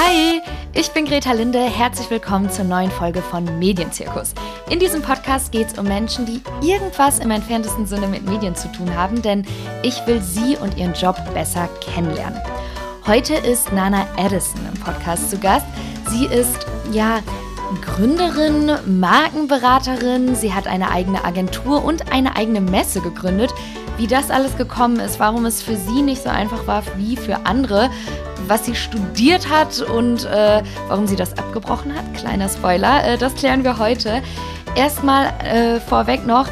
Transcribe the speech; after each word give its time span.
Hi, 0.00 0.40
ich 0.74 0.92
bin 0.92 1.06
Greta 1.06 1.32
Linde. 1.32 1.58
Herzlich 1.58 2.08
willkommen 2.08 2.48
zur 2.50 2.64
neuen 2.64 2.88
Folge 2.88 3.20
von 3.20 3.58
Medienzirkus. 3.58 4.32
In 4.70 4.78
diesem 4.78 5.02
Podcast 5.02 5.50
geht 5.50 5.72
es 5.72 5.76
um 5.76 5.86
Menschen, 5.86 6.24
die 6.24 6.40
irgendwas 6.64 7.18
im 7.18 7.32
entferntesten 7.32 7.84
Sinne 7.84 8.06
mit 8.06 8.24
Medien 8.24 8.54
zu 8.54 8.70
tun 8.70 8.94
haben, 8.94 9.22
denn 9.22 9.44
ich 9.82 10.06
will 10.06 10.22
sie 10.22 10.56
und 10.56 10.78
ihren 10.78 10.94
Job 10.94 11.16
besser 11.34 11.68
kennenlernen. 11.80 12.40
Heute 13.08 13.34
ist 13.34 13.72
Nana 13.72 14.06
Edison 14.16 14.60
im 14.72 14.80
Podcast 14.80 15.30
zu 15.30 15.38
Gast. 15.38 15.66
Sie 16.10 16.26
ist, 16.26 16.64
ja, 16.92 17.18
Gründerin, 17.82 18.70
Markenberaterin, 18.86 20.36
sie 20.36 20.54
hat 20.54 20.68
eine 20.68 20.92
eigene 20.92 21.24
Agentur 21.24 21.84
und 21.84 22.12
eine 22.12 22.36
eigene 22.36 22.60
Messe 22.60 23.00
gegründet. 23.00 23.52
Wie 23.98 24.06
das 24.06 24.30
alles 24.30 24.56
gekommen 24.56 25.00
ist, 25.00 25.18
warum 25.18 25.44
es 25.44 25.60
für 25.60 25.76
sie 25.76 26.02
nicht 26.02 26.22
so 26.22 26.30
einfach 26.30 26.68
war 26.68 26.84
wie 26.96 27.16
für 27.16 27.44
andere, 27.46 27.90
was 28.46 28.64
sie 28.64 28.76
studiert 28.76 29.50
hat 29.50 29.80
und 29.80 30.24
äh, 30.24 30.62
warum 30.86 31.08
sie 31.08 31.16
das 31.16 31.36
abgebrochen 31.36 31.92
hat, 31.92 32.14
kleiner 32.14 32.48
Spoiler, 32.48 33.04
äh, 33.04 33.18
das 33.18 33.34
klären 33.34 33.64
wir 33.64 33.78
heute. 33.78 34.22
Erstmal 34.76 35.26
äh, 35.44 35.80
vorweg 35.80 36.24
noch, 36.24 36.46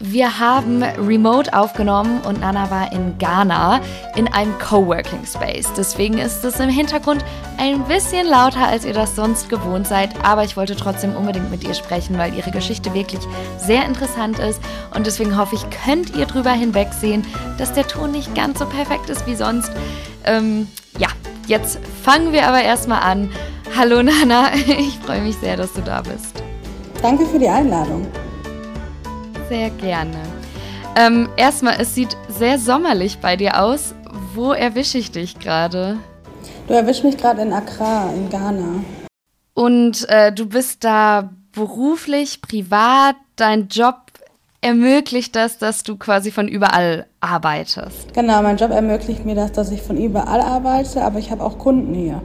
wir 0.00 0.38
haben 0.38 0.82
remote 0.82 1.52
aufgenommen 1.56 2.20
und 2.26 2.40
Nana 2.40 2.70
war 2.70 2.92
in 2.92 3.16
Ghana 3.18 3.80
in 4.14 4.28
einem 4.28 4.58
Coworking 4.58 5.24
Space. 5.24 5.66
Deswegen 5.76 6.18
ist 6.18 6.44
es 6.44 6.60
im 6.60 6.68
Hintergrund 6.68 7.24
ein 7.56 7.82
bisschen 7.84 8.26
lauter, 8.26 8.66
als 8.66 8.84
ihr 8.84 8.92
das 8.92 9.16
sonst 9.16 9.48
gewohnt 9.48 9.86
seid. 9.86 10.10
Aber 10.22 10.44
ich 10.44 10.56
wollte 10.56 10.76
trotzdem 10.76 11.16
unbedingt 11.16 11.50
mit 11.50 11.64
ihr 11.64 11.72
sprechen, 11.72 12.18
weil 12.18 12.34
ihre 12.34 12.50
Geschichte 12.50 12.92
wirklich 12.92 13.22
sehr 13.58 13.86
interessant 13.86 14.38
ist. 14.38 14.60
Und 14.94 15.06
deswegen 15.06 15.36
hoffe 15.36 15.54
ich, 15.54 15.64
könnt 15.84 16.14
ihr 16.14 16.26
drüber 16.26 16.52
hinwegsehen, 16.52 17.24
dass 17.56 17.72
der 17.72 17.86
Ton 17.86 18.12
nicht 18.12 18.34
ganz 18.34 18.58
so 18.58 18.66
perfekt 18.66 19.08
ist 19.08 19.26
wie 19.26 19.34
sonst. 19.34 19.70
Ähm, 20.24 20.68
ja, 20.98 21.08
jetzt 21.46 21.78
fangen 22.02 22.32
wir 22.32 22.46
aber 22.46 22.62
erstmal 22.62 23.02
an. 23.02 23.30
Hallo 23.76 24.02
Nana, 24.02 24.54
ich 24.66 24.98
freue 24.98 25.22
mich 25.22 25.36
sehr, 25.36 25.56
dass 25.56 25.72
du 25.72 25.80
da 25.80 26.02
bist. 26.02 26.42
Danke 27.00 27.24
für 27.26 27.38
die 27.38 27.48
Einladung. 27.48 28.06
Sehr 29.48 29.70
gerne. 29.70 30.16
Ähm, 30.96 31.28
erstmal, 31.36 31.80
es 31.80 31.94
sieht 31.94 32.16
sehr 32.28 32.58
sommerlich 32.58 33.18
bei 33.18 33.36
dir 33.36 33.62
aus. 33.62 33.94
Wo 34.34 34.52
erwische 34.52 34.98
ich 34.98 35.12
dich 35.12 35.38
gerade? 35.38 35.98
Du 36.66 36.74
erwischst 36.74 37.04
mich 37.04 37.16
gerade 37.16 37.42
in 37.42 37.52
Accra, 37.52 38.10
in 38.12 38.28
Ghana. 38.28 38.84
Und 39.54 40.08
äh, 40.08 40.32
du 40.32 40.46
bist 40.46 40.82
da 40.82 41.30
beruflich, 41.52 42.42
privat, 42.42 43.14
dein 43.36 43.68
Job 43.68 43.94
ermöglicht 44.60 45.36
das, 45.36 45.58
dass 45.58 45.84
du 45.84 45.96
quasi 45.96 46.32
von 46.32 46.48
überall 46.48 47.06
arbeitest. 47.20 48.12
Genau, 48.14 48.42
mein 48.42 48.56
Job 48.56 48.72
ermöglicht 48.72 49.24
mir 49.24 49.36
das, 49.36 49.52
dass 49.52 49.70
ich 49.70 49.80
von 49.80 49.96
überall 49.96 50.40
arbeite, 50.40 51.02
aber 51.02 51.20
ich 51.20 51.30
habe 51.30 51.44
auch 51.44 51.58
Kunden 51.58 51.94
hier. 51.94 52.20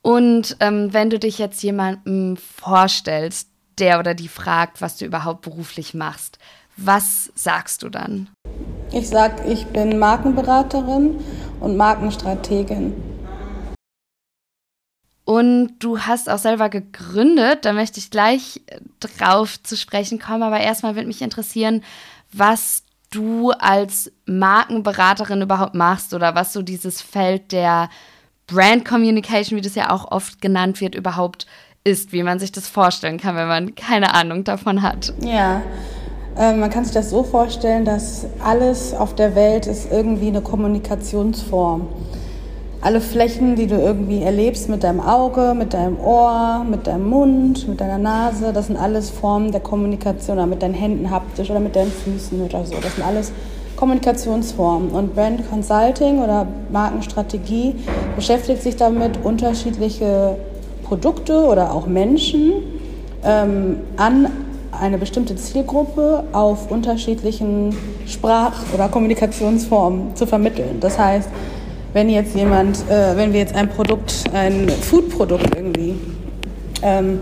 Und 0.00 0.56
ähm, 0.60 0.92
wenn 0.92 1.10
du 1.10 1.18
dich 1.18 1.38
jetzt 1.38 1.62
jemandem 1.62 2.36
vorstellst, 2.36 3.48
der 3.78 3.98
oder 3.98 4.14
die 4.14 4.28
fragt, 4.28 4.80
was 4.80 4.96
du 4.96 5.04
überhaupt 5.04 5.42
beruflich 5.42 5.94
machst, 5.94 6.38
was 6.76 7.32
sagst 7.34 7.82
du 7.82 7.88
dann? 7.88 8.28
Ich 8.92 9.08
sag, 9.08 9.46
ich 9.48 9.66
bin 9.66 9.98
Markenberaterin 9.98 11.18
und 11.60 11.76
Markenstrategin. 11.76 12.94
Und 15.24 15.78
du 15.80 15.98
hast 15.98 16.30
auch 16.30 16.38
selber 16.38 16.68
gegründet, 16.68 17.64
da 17.64 17.72
möchte 17.72 17.98
ich 17.98 18.10
gleich 18.10 18.60
drauf 19.00 19.60
zu 19.60 19.76
sprechen 19.76 20.20
kommen, 20.20 20.44
aber 20.44 20.60
erstmal 20.60 20.94
würde 20.94 21.08
mich 21.08 21.20
interessieren, 21.20 21.82
was 22.32 22.84
du 23.10 23.50
als 23.50 24.12
Markenberaterin 24.26 25.42
überhaupt 25.42 25.74
machst 25.74 26.14
oder 26.14 26.34
was 26.36 26.52
so 26.52 26.62
dieses 26.62 27.02
Feld 27.02 27.50
der 27.50 27.88
Brand 28.46 28.84
Communication, 28.84 29.56
wie 29.56 29.62
das 29.62 29.74
ja 29.74 29.90
auch 29.90 30.12
oft 30.12 30.40
genannt 30.40 30.80
wird, 30.80 30.94
überhaupt 30.94 31.46
ist, 31.86 32.12
wie 32.12 32.24
man 32.24 32.38
sich 32.38 32.50
das 32.50 32.66
vorstellen 32.66 33.18
kann, 33.18 33.36
wenn 33.36 33.46
man 33.46 33.74
keine 33.76 34.12
Ahnung 34.12 34.42
davon 34.42 34.82
hat. 34.82 35.14
Ja, 35.20 35.62
äh, 36.36 36.52
man 36.52 36.68
kann 36.68 36.84
sich 36.84 36.92
das 36.92 37.10
so 37.10 37.22
vorstellen, 37.22 37.84
dass 37.84 38.26
alles 38.44 38.92
auf 38.92 39.14
der 39.14 39.36
Welt 39.36 39.66
ist 39.66 39.90
irgendwie 39.92 40.28
eine 40.28 40.40
Kommunikationsform. 40.40 41.86
Alle 42.82 43.00
Flächen, 43.00 43.56
die 43.56 43.66
du 43.68 43.76
irgendwie 43.76 44.22
erlebst 44.22 44.68
mit 44.68 44.82
deinem 44.82 45.00
Auge, 45.00 45.54
mit 45.56 45.74
deinem 45.74 45.98
Ohr, 45.98 46.64
mit 46.68 46.86
deinem 46.86 47.08
Mund, 47.08 47.66
mit 47.68 47.80
deiner 47.80 47.98
Nase, 47.98 48.52
das 48.52 48.66
sind 48.66 48.76
alles 48.76 49.08
Formen 49.08 49.50
der 49.50 49.60
Kommunikation, 49.60 50.36
oder 50.36 50.46
mit 50.46 50.62
deinen 50.62 50.74
Händen 50.74 51.10
haptisch 51.10 51.50
oder 51.50 51.60
mit 51.60 51.74
deinen 51.74 51.90
Füßen 51.90 52.44
oder 52.44 52.64
so. 52.64 52.74
Das 52.82 52.96
sind 52.96 53.04
alles 53.04 53.32
Kommunikationsformen. 53.76 54.90
Und 54.90 55.14
Brand 55.14 55.48
Consulting 55.48 56.18
oder 56.18 56.46
Markenstrategie 56.70 57.76
beschäftigt 58.16 58.62
sich 58.62 58.76
damit, 58.76 59.24
unterschiedliche 59.24 60.36
Produkte 60.88 61.44
oder 61.44 61.72
auch 61.72 61.86
Menschen 61.86 62.52
ähm, 63.24 63.78
an 63.96 64.30
eine 64.80 64.98
bestimmte 64.98 65.34
Zielgruppe 65.36 66.24
auf 66.32 66.70
unterschiedlichen 66.70 67.76
Sprach- 68.06 68.72
oder 68.74 68.88
Kommunikationsformen 68.88 70.14
zu 70.14 70.26
vermitteln. 70.26 70.78
Das 70.80 70.98
heißt, 70.98 71.28
wenn 71.92 72.10
jetzt 72.10 72.36
jemand, 72.36 72.78
äh, 72.90 73.16
wenn 73.16 73.32
wir 73.32 73.40
jetzt 73.40 73.54
ein 73.54 73.68
Produkt, 73.68 74.24
ein 74.32 74.68
Foodprodukt 74.68 75.56
irgendwie 75.56 75.94
ähm, 76.82 77.20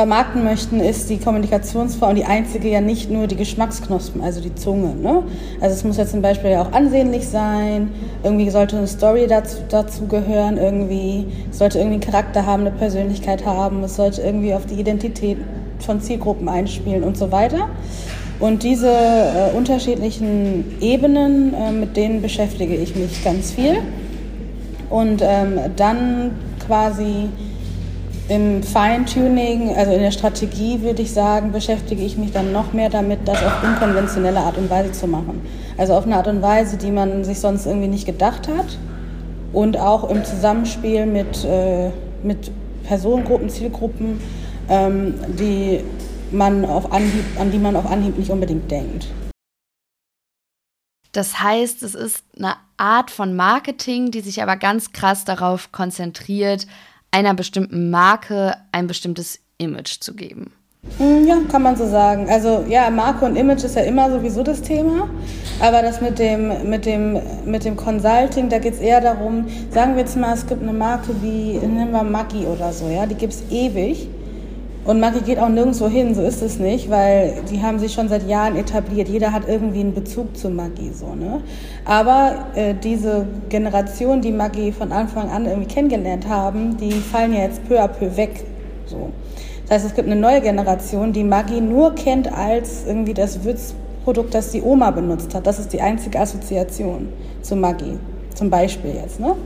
vermarkten 0.00 0.44
möchten, 0.44 0.80
ist 0.80 1.10
die 1.10 1.18
Kommunikationsform 1.18 2.14
die 2.14 2.24
einzige 2.24 2.70
ja 2.70 2.80
nicht 2.80 3.10
nur 3.10 3.26
die 3.26 3.36
Geschmacksknospen, 3.36 4.22
also 4.22 4.40
die 4.40 4.54
Zunge. 4.54 4.94
Ne? 4.94 5.22
Also 5.60 5.74
es 5.74 5.84
muss 5.84 5.98
ja 5.98 6.06
zum 6.06 6.22
Beispiel 6.22 6.52
ja 6.52 6.62
auch 6.62 6.72
ansehnlich 6.72 7.28
sein, 7.28 7.90
irgendwie 8.22 8.48
sollte 8.48 8.78
eine 8.78 8.86
Story 8.86 9.26
dazu, 9.26 9.58
dazu 9.68 10.06
gehören, 10.06 10.56
irgendwie, 10.56 11.26
sollte 11.50 11.80
irgendwie 11.80 11.96
einen 11.96 12.12
Charakter 12.12 12.46
haben, 12.46 12.62
eine 12.62 12.70
Persönlichkeit 12.70 13.44
haben, 13.44 13.84
es 13.84 13.96
sollte 13.96 14.22
irgendwie 14.22 14.54
auf 14.54 14.64
die 14.64 14.76
Identität 14.76 15.36
von 15.80 16.00
Zielgruppen 16.00 16.48
einspielen 16.48 17.04
und 17.04 17.18
so 17.18 17.30
weiter. 17.30 17.68
Und 18.38 18.62
diese 18.62 18.88
äh, 18.88 19.54
unterschiedlichen 19.54 20.78
Ebenen, 20.80 21.52
äh, 21.52 21.72
mit 21.72 21.94
denen 21.98 22.22
beschäftige 22.22 22.74
ich 22.74 22.96
mich 22.96 23.22
ganz 23.22 23.50
viel. 23.50 23.82
Und 24.88 25.20
ähm, 25.22 25.60
dann 25.76 26.30
quasi 26.66 27.28
im 28.30 28.62
Feintuning, 28.62 29.74
also 29.74 29.90
in 29.90 30.02
der 30.02 30.12
Strategie 30.12 30.82
würde 30.82 31.02
ich 31.02 31.12
sagen, 31.12 31.50
beschäftige 31.50 32.04
ich 32.04 32.16
mich 32.16 32.30
dann 32.30 32.52
noch 32.52 32.72
mehr 32.72 32.88
damit, 32.88 33.26
das 33.26 33.42
auf 33.42 33.64
unkonventionelle 33.64 34.38
Art 34.38 34.56
und 34.56 34.70
Weise 34.70 34.92
zu 34.92 35.08
machen. 35.08 35.40
Also 35.76 35.94
auf 35.94 36.04
eine 36.06 36.14
Art 36.14 36.28
und 36.28 36.40
Weise, 36.40 36.76
die 36.76 36.92
man 36.92 37.24
sich 37.24 37.40
sonst 37.40 37.66
irgendwie 37.66 37.88
nicht 37.88 38.06
gedacht 38.06 38.46
hat 38.46 38.78
und 39.52 39.76
auch 39.76 40.08
im 40.08 40.24
Zusammenspiel 40.24 41.06
mit, 41.06 41.44
äh, 41.44 41.90
mit 42.22 42.52
Personengruppen, 42.84 43.50
Zielgruppen, 43.50 44.20
ähm, 44.68 45.14
die 45.36 45.80
man 46.30 46.64
auf 46.64 46.92
Anhieb, 46.92 47.24
an 47.36 47.50
die 47.50 47.58
man 47.58 47.74
auf 47.74 47.90
Anhieb 47.90 48.16
nicht 48.16 48.30
unbedingt 48.30 48.70
denkt. 48.70 49.08
Das 51.10 51.42
heißt, 51.42 51.82
es 51.82 51.96
ist 51.96 52.22
eine 52.38 52.54
Art 52.76 53.10
von 53.10 53.34
Marketing, 53.34 54.12
die 54.12 54.20
sich 54.20 54.40
aber 54.40 54.54
ganz 54.56 54.92
krass 54.92 55.24
darauf 55.24 55.72
konzentriert, 55.72 56.68
einer 57.10 57.34
bestimmten 57.34 57.90
Marke 57.90 58.54
ein 58.72 58.86
bestimmtes 58.86 59.40
Image 59.58 60.00
zu 60.00 60.14
geben. 60.14 60.52
Hm, 60.96 61.26
ja, 61.26 61.36
kann 61.50 61.62
man 61.62 61.76
so 61.76 61.86
sagen. 61.86 62.28
Also 62.30 62.64
ja, 62.68 62.88
Marke 62.88 63.26
und 63.26 63.36
Image 63.36 63.64
ist 63.64 63.76
ja 63.76 63.82
immer 63.82 64.10
sowieso 64.10 64.42
das 64.42 64.62
Thema. 64.62 65.10
Aber 65.60 65.82
das 65.82 66.00
mit 66.00 66.18
dem, 66.18 66.70
mit 66.70 66.86
dem, 66.86 67.20
mit 67.44 67.64
dem 67.64 67.76
Consulting, 67.76 68.48
da 68.48 68.58
geht 68.58 68.74
es 68.74 68.80
eher 68.80 69.00
darum, 69.00 69.46
sagen 69.70 69.94
wir 69.94 70.00
jetzt 70.00 70.16
mal, 70.16 70.32
es 70.32 70.46
gibt 70.46 70.62
eine 70.62 70.72
Marke 70.72 71.14
wie, 71.20 71.58
nehmen 71.58 71.90
wir 71.90 72.02
Maggi 72.02 72.46
oder 72.46 72.72
so, 72.72 72.88
ja, 72.88 73.04
die 73.04 73.14
gibt 73.14 73.34
es 73.34 73.42
ewig. 73.50 74.08
Und 74.84 74.98
Maggi 74.98 75.20
geht 75.20 75.38
auch 75.38 75.50
nirgendwo 75.50 75.88
hin, 75.88 76.14
so 76.14 76.22
ist 76.22 76.40
es 76.40 76.58
nicht, 76.58 76.90
weil 76.90 77.34
die 77.50 77.60
haben 77.62 77.78
sich 77.78 77.92
schon 77.92 78.08
seit 78.08 78.26
Jahren 78.26 78.56
etabliert. 78.56 79.08
Jeder 79.08 79.30
hat 79.32 79.46
irgendwie 79.46 79.80
einen 79.80 79.92
Bezug 79.92 80.36
zu 80.36 80.48
Maggi, 80.48 80.90
so, 80.94 81.14
ne? 81.14 81.42
Aber 81.84 82.46
äh, 82.54 82.74
diese 82.74 83.26
Generation, 83.50 84.22
die 84.22 84.32
Maggi 84.32 84.72
von 84.72 84.90
Anfang 84.90 85.28
an 85.28 85.44
irgendwie 85.44 85.68
kennengelernt 85.68 86.26
haben, 86.26 86.78
die 86.78 86.92
fallen 86.92 87.34
ja 87.34 87.40
jetzt 87.40 87.66
peu 87.68 87.78
à 87.78 87.88
peu 87.88 88.16
weg, 88.16 88.44
so. 88.86 89.10
Das 89.68 89.76
heißt, 89.76 89.86
es 89.86 89.94
gibt 89.94 90.08
eine 90.08 90.18
neue 90.18 90.40
Generation, 90.40 91.12
die 91.12 91.24
Maggi 91.24 91.60
nur 91.60 91.94
kennt 91.94 92.32
als 92.32 92.84
irgendwie 92.86 93.14
das 93.14 93.44
Würzprodukt, 93.44 94.34
das 94.34 94.50
die 94.50 94.62
Oma 94.62 94.90
benutzt 94.90 95.34
hat. 95.34 95.46
Das 95.46 95.58
ist 95.58 95.74
die 95.74 95.82
einzige 95.82 96.18
Assoziation 96.18 97.10
zu 97.42 97.54
Maggi, 97.54 97.98
zum 98.34 98.48
Beispiel 98.48 98.94
jetzt, 98.94 99.20
ne? 99.20 99.36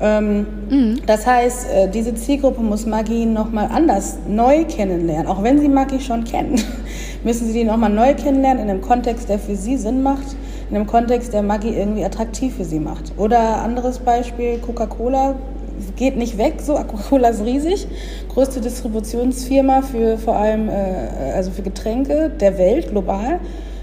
Ähm, 0.00 0.46
mhm. 0.68 1.00
Das 1.06 1.26
heißt, 1.26 1.70
äh, 1.70 1.88
diese 1.88 2.14
Zielgruppe 2.14 2.60
muss 2.60 2.84
Maggi 2.86 3.24
nochmal 3.24 3.68
anders 3.72 4.18
neu 4.28 4.64
kennenlernen. 4.64 5.26
Auch 5.26 5.42
wenn 5.42 5.58
sie 5.58 5.68
Maggi 5.68 6.00
schon 6.00 6.24
kennen, 6.24 6.60
müssen 7.24 7.46
sie 7.46 7.54
die 7.54 7.64
nochmal 7.64 7.90
neu 7.90 8.14
kennenlernen 8.14 8.64
in 8.64 8.70
einem 8.70 8.82
Kontext, 8.82 9.28
der 9.28 9.38
für 9.38 9.56
sie 9.56 9.76
Sinn 9.76 10.02
macht, 10.02 10.36
in 10.68 10.76
einem 10.76 10.86
Kontext, 10.86 11.32
der 11.32 11.42
Maggi 11.42 11.70
irgendwie 11.70 12.04
attraktiv 12.04 12.56
für 12.56 12.64
sie 12.64 12.80
macht. 12.80 13.12
Oder 13.16 13.62
anderes 13.62 13.98
Beispiel, 13.98 14.58
Coca-Cola 14.58 15.36
geht 15.96 16.16
nicht 16.16 16.36
weg, 16.36 16.54
so 16.60 16.74
Coca-Cola 16.74 17.28
ist 17.28 17.44
riesig, 17.44 17.86
größte 18.34 18.60
Distributionsfirma 18.60 19.82
für 19.82 20.18
vor 20.18 20.36
allem, 20.36 20.68
äh, 20.68 21.32
also 21.34 21.50
für 21.50 21.62
Getränke 21.62 22.30
der 22.30 22.58
Welt 22.58 22.90
global. 22.90 23.40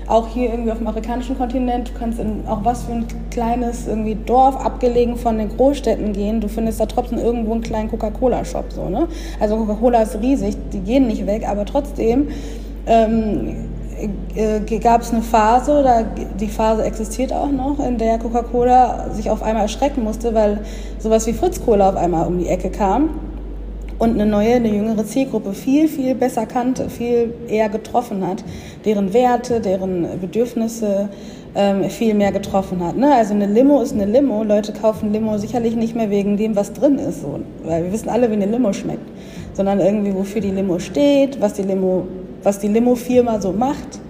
Auch 0.07 0.27
hier 0.27 0.49
irgendwie 0.49 0.71
auf 0.71 0.77
dem 0.77 0.87
afrikanischen 0.87 1.37
Kontinent, 1.37 1.89
du 1.89 1.93
kannst 1.97 2.19
in 2.19 2.43
auch 2.47 2.63
was 2.63 2.83
für 2.83 2.93
ein 2.93 3.05
kleines 3.31 3.87
irgendwie 3.87 4.15
Dorf 4.15 4.55
abgelegen 4.57 5.15
von 5.15 5.37
den 5.37 5.49
Großstädten 5.49 6.13
gehen, 6.13 6.41
du 6.41 6.47
findest 6.47 6.79
da 6.79 6.85
trotzdem 6.85 7.19
irgendwo 7.19 7.53
einen 7.53 7.61
kleinen 7.61 7.89
Coca-Cola-Shop. 7.89 8.65
So, 8.69 8.89
ne? 8.89 9.07
Also 9.39 9.57
Coca-Cola 9.57 10.01
ist 10.01 10.19
riesig, 10.21 10.57
die 10.71 10.79
gehen 10.79 11.07
nicht 11.07 11.25
weg, 11.25 11.47
aber 11.47 11.65
trotzdem 11.65 12.27
ähm, 12.85 13.69
äh, 14.35 14.59
gab 14.79 15.01
es 15.01 15.11
eine 15.11 15.21
Phase, 15.21 15.79
oder 15.79 16.03
die 16.39 16.47
Phase 16.47 16.83
existiert 16.83 17.31
auch 17.31 17.51
noch, 17.51 17.79
in 17.79 17.97
der 17.97 18.19
Coca-Cola 18.19 19.11
sich 19.11 19.29
auf 19.29 19.41
einmal 19.41 19.63
erschrecken 19.63 20.03
musste, 20.03 20.33
weil 20.33 20.59
sowas 20.99 21.25
wie 21.27 21.33
Fritz 21.33 21.63
Cola 21.63 21.89
auf 21.89 21.95
einmal 21.95 22.27
um 22.27 22.37
die 22.37 22.47
Ecke 22.47 22.69
kam 22.69 23.09
und 24.03 24.19
eine 24.19 24.25
neue, 24.25 24.55
eine 24.55 24.67
jüngere 24.67 25.05
Zielgruppe 25.05 25.53
viel, 25.53 25.87
viel 25.87 26.13
besser 26.13 26.45
kannte, 26.45 26.89
viel 26.89 27.33
eher 27.47 27.69
getroffen 27.69 28.27
hat, 28.27 28.43
deren 28.83 29.13
Werte, 29.13 29.61
deren 29.61 30.19
Bedürfnisse 30.19 31.07
ähm, 31.55 31.89
viel 31.89 32.13
mehr 32.13 32.33
getroffen 32.33 32.85
hat. 32.85 32.97
Ne? 32.97 33.15
Also 33.15 33.33
eine 33.33 33.45
Limo 33.45 33.81
ist 33.81 33.93
eine 33.93 34.05
Limo. 34.05 34.43
Leute 34.43 34.73
kaufen 34.73 35.13
Limo 35.13 35.37
sicherlich 35.37 35.77
nicht 35.77 35.95
mehr 35.95 36.09
wegen 36.09 36.35
dem, 36.35 36.55
was 36.55 36.73
drin 36.73 36.99
ist, 36.99 37.21
so. 37.21 37.39
weil 37.63 37.85
wir 37.85 37.93
wissen 37.93 38.09
alle, 38.09 38.29
wie 38.29 38.33
eine 38.33 38.45
Limo 38.45 38.73
schmeckt, 38.73 39.09
sondern 39.53 39.79
irgendwie, 39.79 40.13
wofür 40.13 40.41
die 40.41 40.51
Limo 40.51 40.79
steht, 40.79 41.39
was 41.39 41.53
die 41.53 41.63
Limo, 41.63 42.05
was 42.43 42.59
die 42.59 42.67
Limo-Firma 42.67 43.39
so 43.39 43.53
macht. 43.53 44.01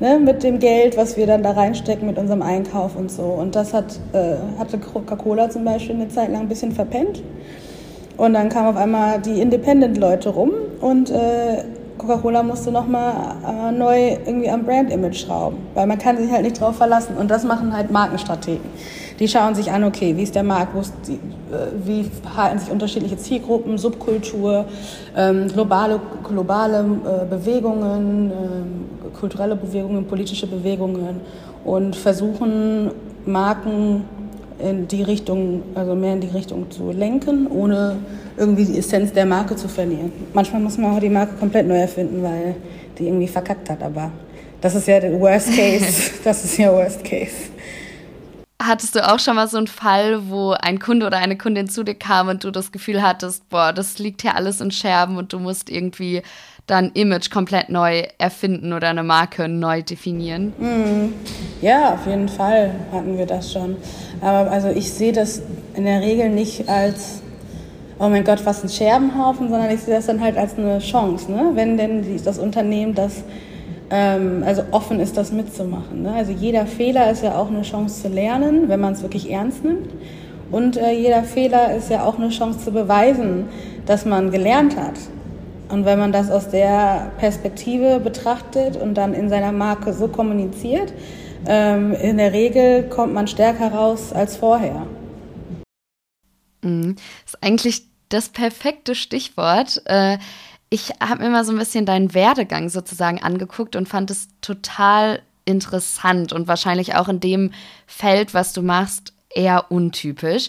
Ne, 0.00 0.18
mit 0.18 0.42
dem 0.42 0.58
Geld, 0.58 0.96
was 0.96 1.16
wir 1.16 1.28
dann 1.28 1.44
da 1.44 1.52
reinstecken 1.52 2.08
mit 2.08 2.18
unserem 2.18 2.42
Einkauf 2.42 2.96
und 2.96 3.08
so. 3.08 3.22
Und 3.22 3.54
das 3.54 3.72
hat, 3.72 4.00
äh, 4.12 4.34
hatte 4.58 4.78
Coca-Cola 4.78 5.48
zum 5.48 5.64
Beispiel 5.64 5.94
eine 5.94 6.08
Zeit 6.08 6.32
lang 6.32 6.40
ein 6.40 6.48
bisschen 6.48 6.72
verpennt. 6.72 7.22
Und 8.22 8.34
dann 8.34 8.50
kamen 8.50 8.68
auf 8.68 8.76
einmal 8.76 9.20
die 9.20 9.40
Independent-Leute 9.40 10.28
rum 10.28 10.52
und 10.80 11.10
äh, 11.10 11.64
Coca-Cola 11.98 12.44
musste 12.44 12.70
nochmal 12.70 13.34
äh, 13.44 13.72
neu 13.72 14.16
irgendwie 14.24 14.48
am 14.48 14.62
Brand-Image 14.62 15.16
schrauben, 15.16 15.56
weil 15.74 15.88
man 15.88 15.98
kann 15.98 16.16
sich 16.16 16.30
halt 16.30 16.44
nicht 16.44 16.60
drauf 16.60 16.76
verlassen. 16.76 17.16
Und 17.16 17.32
das 17.32 17.42
machen 17.42 17.76
halt 17.76 17.90
Markenstrategen. 17.90 18.62
Die 19.18 19.26
schauen 19.26 19.56
sich 19.56 19.72
an, 19.72 19.82
okay, 19.82 20.16
wie 20.16 20.22
ist 20.22 20.36
der 20.36 20.44
Markt, 20.44 20.72
die, 21.08 21.14
äh, 21.14 21.18
wie 21.84 22.04
verhalten 22.04 22.60
sich 22.60 22.70
unterschiedliche 22.70 23.16
Zielgruppen, 23.16 23.76
Subkultur, 23.76 24.66
ähm, 25.16 25.48
globale, 25.48 25.98
globale 26.22 26.78
äh, 26.78 27.24
Bewegungen, 27.28 28.30
äh, 28.30 29.18
kulturelle 29.18 29.56
Bewegungen, 29.56 30.06
politische 30.06 30.46
Bewegungen 30.46 31.20
und 31.64 31.96
versuchen 31.96 32.92
Marken 33.26 34.04
in 34.62 34.88
die 34.88 35.02
Richtung, 35.02 35.62
also 35.74 35.94
mehr 35.94 36.14
in 36.14 36.20
die 36.20 36.28
Richtung 36.28 36.70
zu 36.70 36.92
lenken, 36.92 37.46
ohne 37.48 37.96
irgendwie 38.36 38.64
die 38.64 38.78
Essenz 38.78 39.12
der 39.12 39.26
Marke 39.26 39.56
zu 39.56 39.68
verlieren. 39.68 40.12
Manchmal 40.32 40.62
muss 40.62 40.78
man 40.78 40.96
auch 40.96 41.00
die 41.00 41.08
Marke 41.08 41.34
komplett 41.34 41.66
neu 41.66 41.78
erfinden, 41.78 42.22
weil 42.22 42.54
die 42.98 43.06
irgendwie 43.06 43.28
verkackt 43.28 43.68
hat, 43.70 43.82
aber 43.82 44.10
das 44.60 44.74
ist 44.74 44.86
ja 44.86 45.00
der 45.00 45.18
Worst 45.18 45.54
Case. 45.54 46.12
Das 46.24 46.44
ist 46.44 46.56
ja 46.56 46.72
Worst 46.72 47.02
Case. 47.04 47.50
Hattest 48.64 48.94
du 48.94 49.06
auch 49.06 49.18
schon 49.18 49.34
mal 49.34 49.48
so 49.48 49.56
einen 49.56 49.66
Fall, 49.66 50.28
wo 50.28 50.52
ein 50.52 50.78
Kunde 50.78 51.06
oder 51.06 51.18
eine 51.18 51.36
Kundin 51.36 51.68
zu 51.68 51.82
dir 51.82 51.94
kam 51.94 52.28
und 52.28 52.44
du 52.44 52.50
das 52.50 52.70
Gefühl 52.70 53.02
hattest, 53.02 53.48
boah, 53.48 53.72
das 53.72 53.98
liegt 53.98 54.22
hier 54.22 54.36
alles 54.36 54.60
in 54.60 54.70
Scherben 54.70 55.16
und 55.16 55.32
du 55.32 55.38
musst 55.38 55.68
irgendwie 55.68 56.22
dein 56.66 56.90
Image 56.92 57.30
komplett 57.30 57.70
neu 57.70 58.04
erfinden 58.18 58.72
oder 58.72 58.88
eine 58.88 59.02
Marke 59.02 59.48
neu 59.48 59.82
definieren? 59.82 60.52
Mhm. 60.58 61.14
Ja, 61.60 61.94
auf 61.94 62.06
jeden 62.06 62.28
Fall 62.28 62.72
hatten 62.92 63.18
wir 63.18 63.26
das 63.26 63.52
schon. 63.52 63.76
Aber 64.20 64.50
also 64.50 64.68
ich 64.68 64.92
sehe 64.92 65.12
das 65.12 65.42
in 65.74 65.84
der 65.84 66.00
Regel 66.00 66.30
nicht 66.30 66.68
als 66.68 67.22
oh 67.98 68.08
mein 68.08 68.24
Gott, 68.24 68.44
was 68.44 68.64
ein 68.64 68.68
Scherbenhaufen, 68.68 69.48
sondern 69.48 69.70
ich 69.70 69.80
sehe 69.80 69.94
das 69.94 70.06
dann 70.06 70.20
halt 70.20 70.36
als 70.36 70.58
eine 70.58 70.78
Chance, 70.80 71.30
ne? 71.30 71.52
wenn 71.54 71.76
denn 71.76 72.20
das 72.24 72.38
Unternehmen 72.38 72.94
das 72.94 73.22
also 73.94 74.62
offen 74.70 75.00
ist, 75.00 75.16
das 75.16 75.32
mitzumachen. 75.32 76.02
Ne? 76.02 76.12
Also 76.12 76.32
jeder 76.32 76.66
Fehler 76.66 77.10
ist 77.10 77.22
ja 77.22 77.36
auch 77.36 77.48
eine 77.48 77.62
Chance 77.62 78.02
zu 78.02 78.08
lernen, 78.08 78.68
wenn 78.68 78.80
man 78.80 78.94
es 78.94 79.02
wirklich 79.02 79.30
ernst 79.30 79.64
nimmt. 79.64 79.90
Und 80.50 80.76
äh, 80.76 80.92
jeder 80.92 81.24
Fehler 81.24 81.74
ist 81.74 81.90
ja 81.90 82.04
auch 82.04 82.18
eine 82.18 82.28
Chance 82.28 82.60
zu 82.60 82.72
beweisen, 82.72 83.46
dass 83.86 84.04
man 84.04 84.30
gelernt 84.30 84.76
hat. 84.76 84.94
Und 85.68 85.86
wenn 85.86 85.98
man 85.98 86.12
das 86.12 86.30
aus 86.30 86.50
der 86.50 87.12
Perspektive 87.18 87.98
betrachtet 87.98 88.76
und 88.76 88.94
dann 88.94 89.14
in 89.14 89.30
seiner 89.30 89.52
Marke 89.52 89.94
so 89.94 90.08
kommuniziert, 90.08 90.92
ähm, 91.46 91.92
in 91.94 92.18
der 92.18 92.32
Regel 92.32 92.84
kommt 92.84 93.14
man 93.14 93.26
stärker 93.26 93.72
raus 93.72 94.12
als 94.12 94.36
vorher. 94.36 94.86
Mhm. 96.62 96.96
Das 97.24 97.34
ist 97.34 97.42
eigentlich 97.42 97.86
das 98.10 98.28
perfekte 98.28 98.94
Stichwort. 98.94 99.82
Äh, 99.86 100.18
ich 100.72 100.90
habe 101.06 101.22
mir 101.22 101.28
mal 101.28 101.44
so 101.44 101.52
ein 101.52 101.58
bisschen 101.58 101.84
deinen 101.84 102.14
Werdegang 102.14 102.70
sozusagen 102.70 103.22
angeguckt 103.22 103.76
und 103.76 103.90
fand 103.90 104.10
es 104.10 104.28
total 104.40 105.20
interessant 105.44 106.32
und 106.32 106.48
wahrscheinlich 106.48 106.94
auch 106.94 107.10
in 107.10 107.20
dem 107.20 107.50
Feld, 107.86 108.32
was 108.32 108.54
du 108.54 108.62
machst, 108.62 109.12
eher 109.28 109.70
untypisch. 109.70 110.48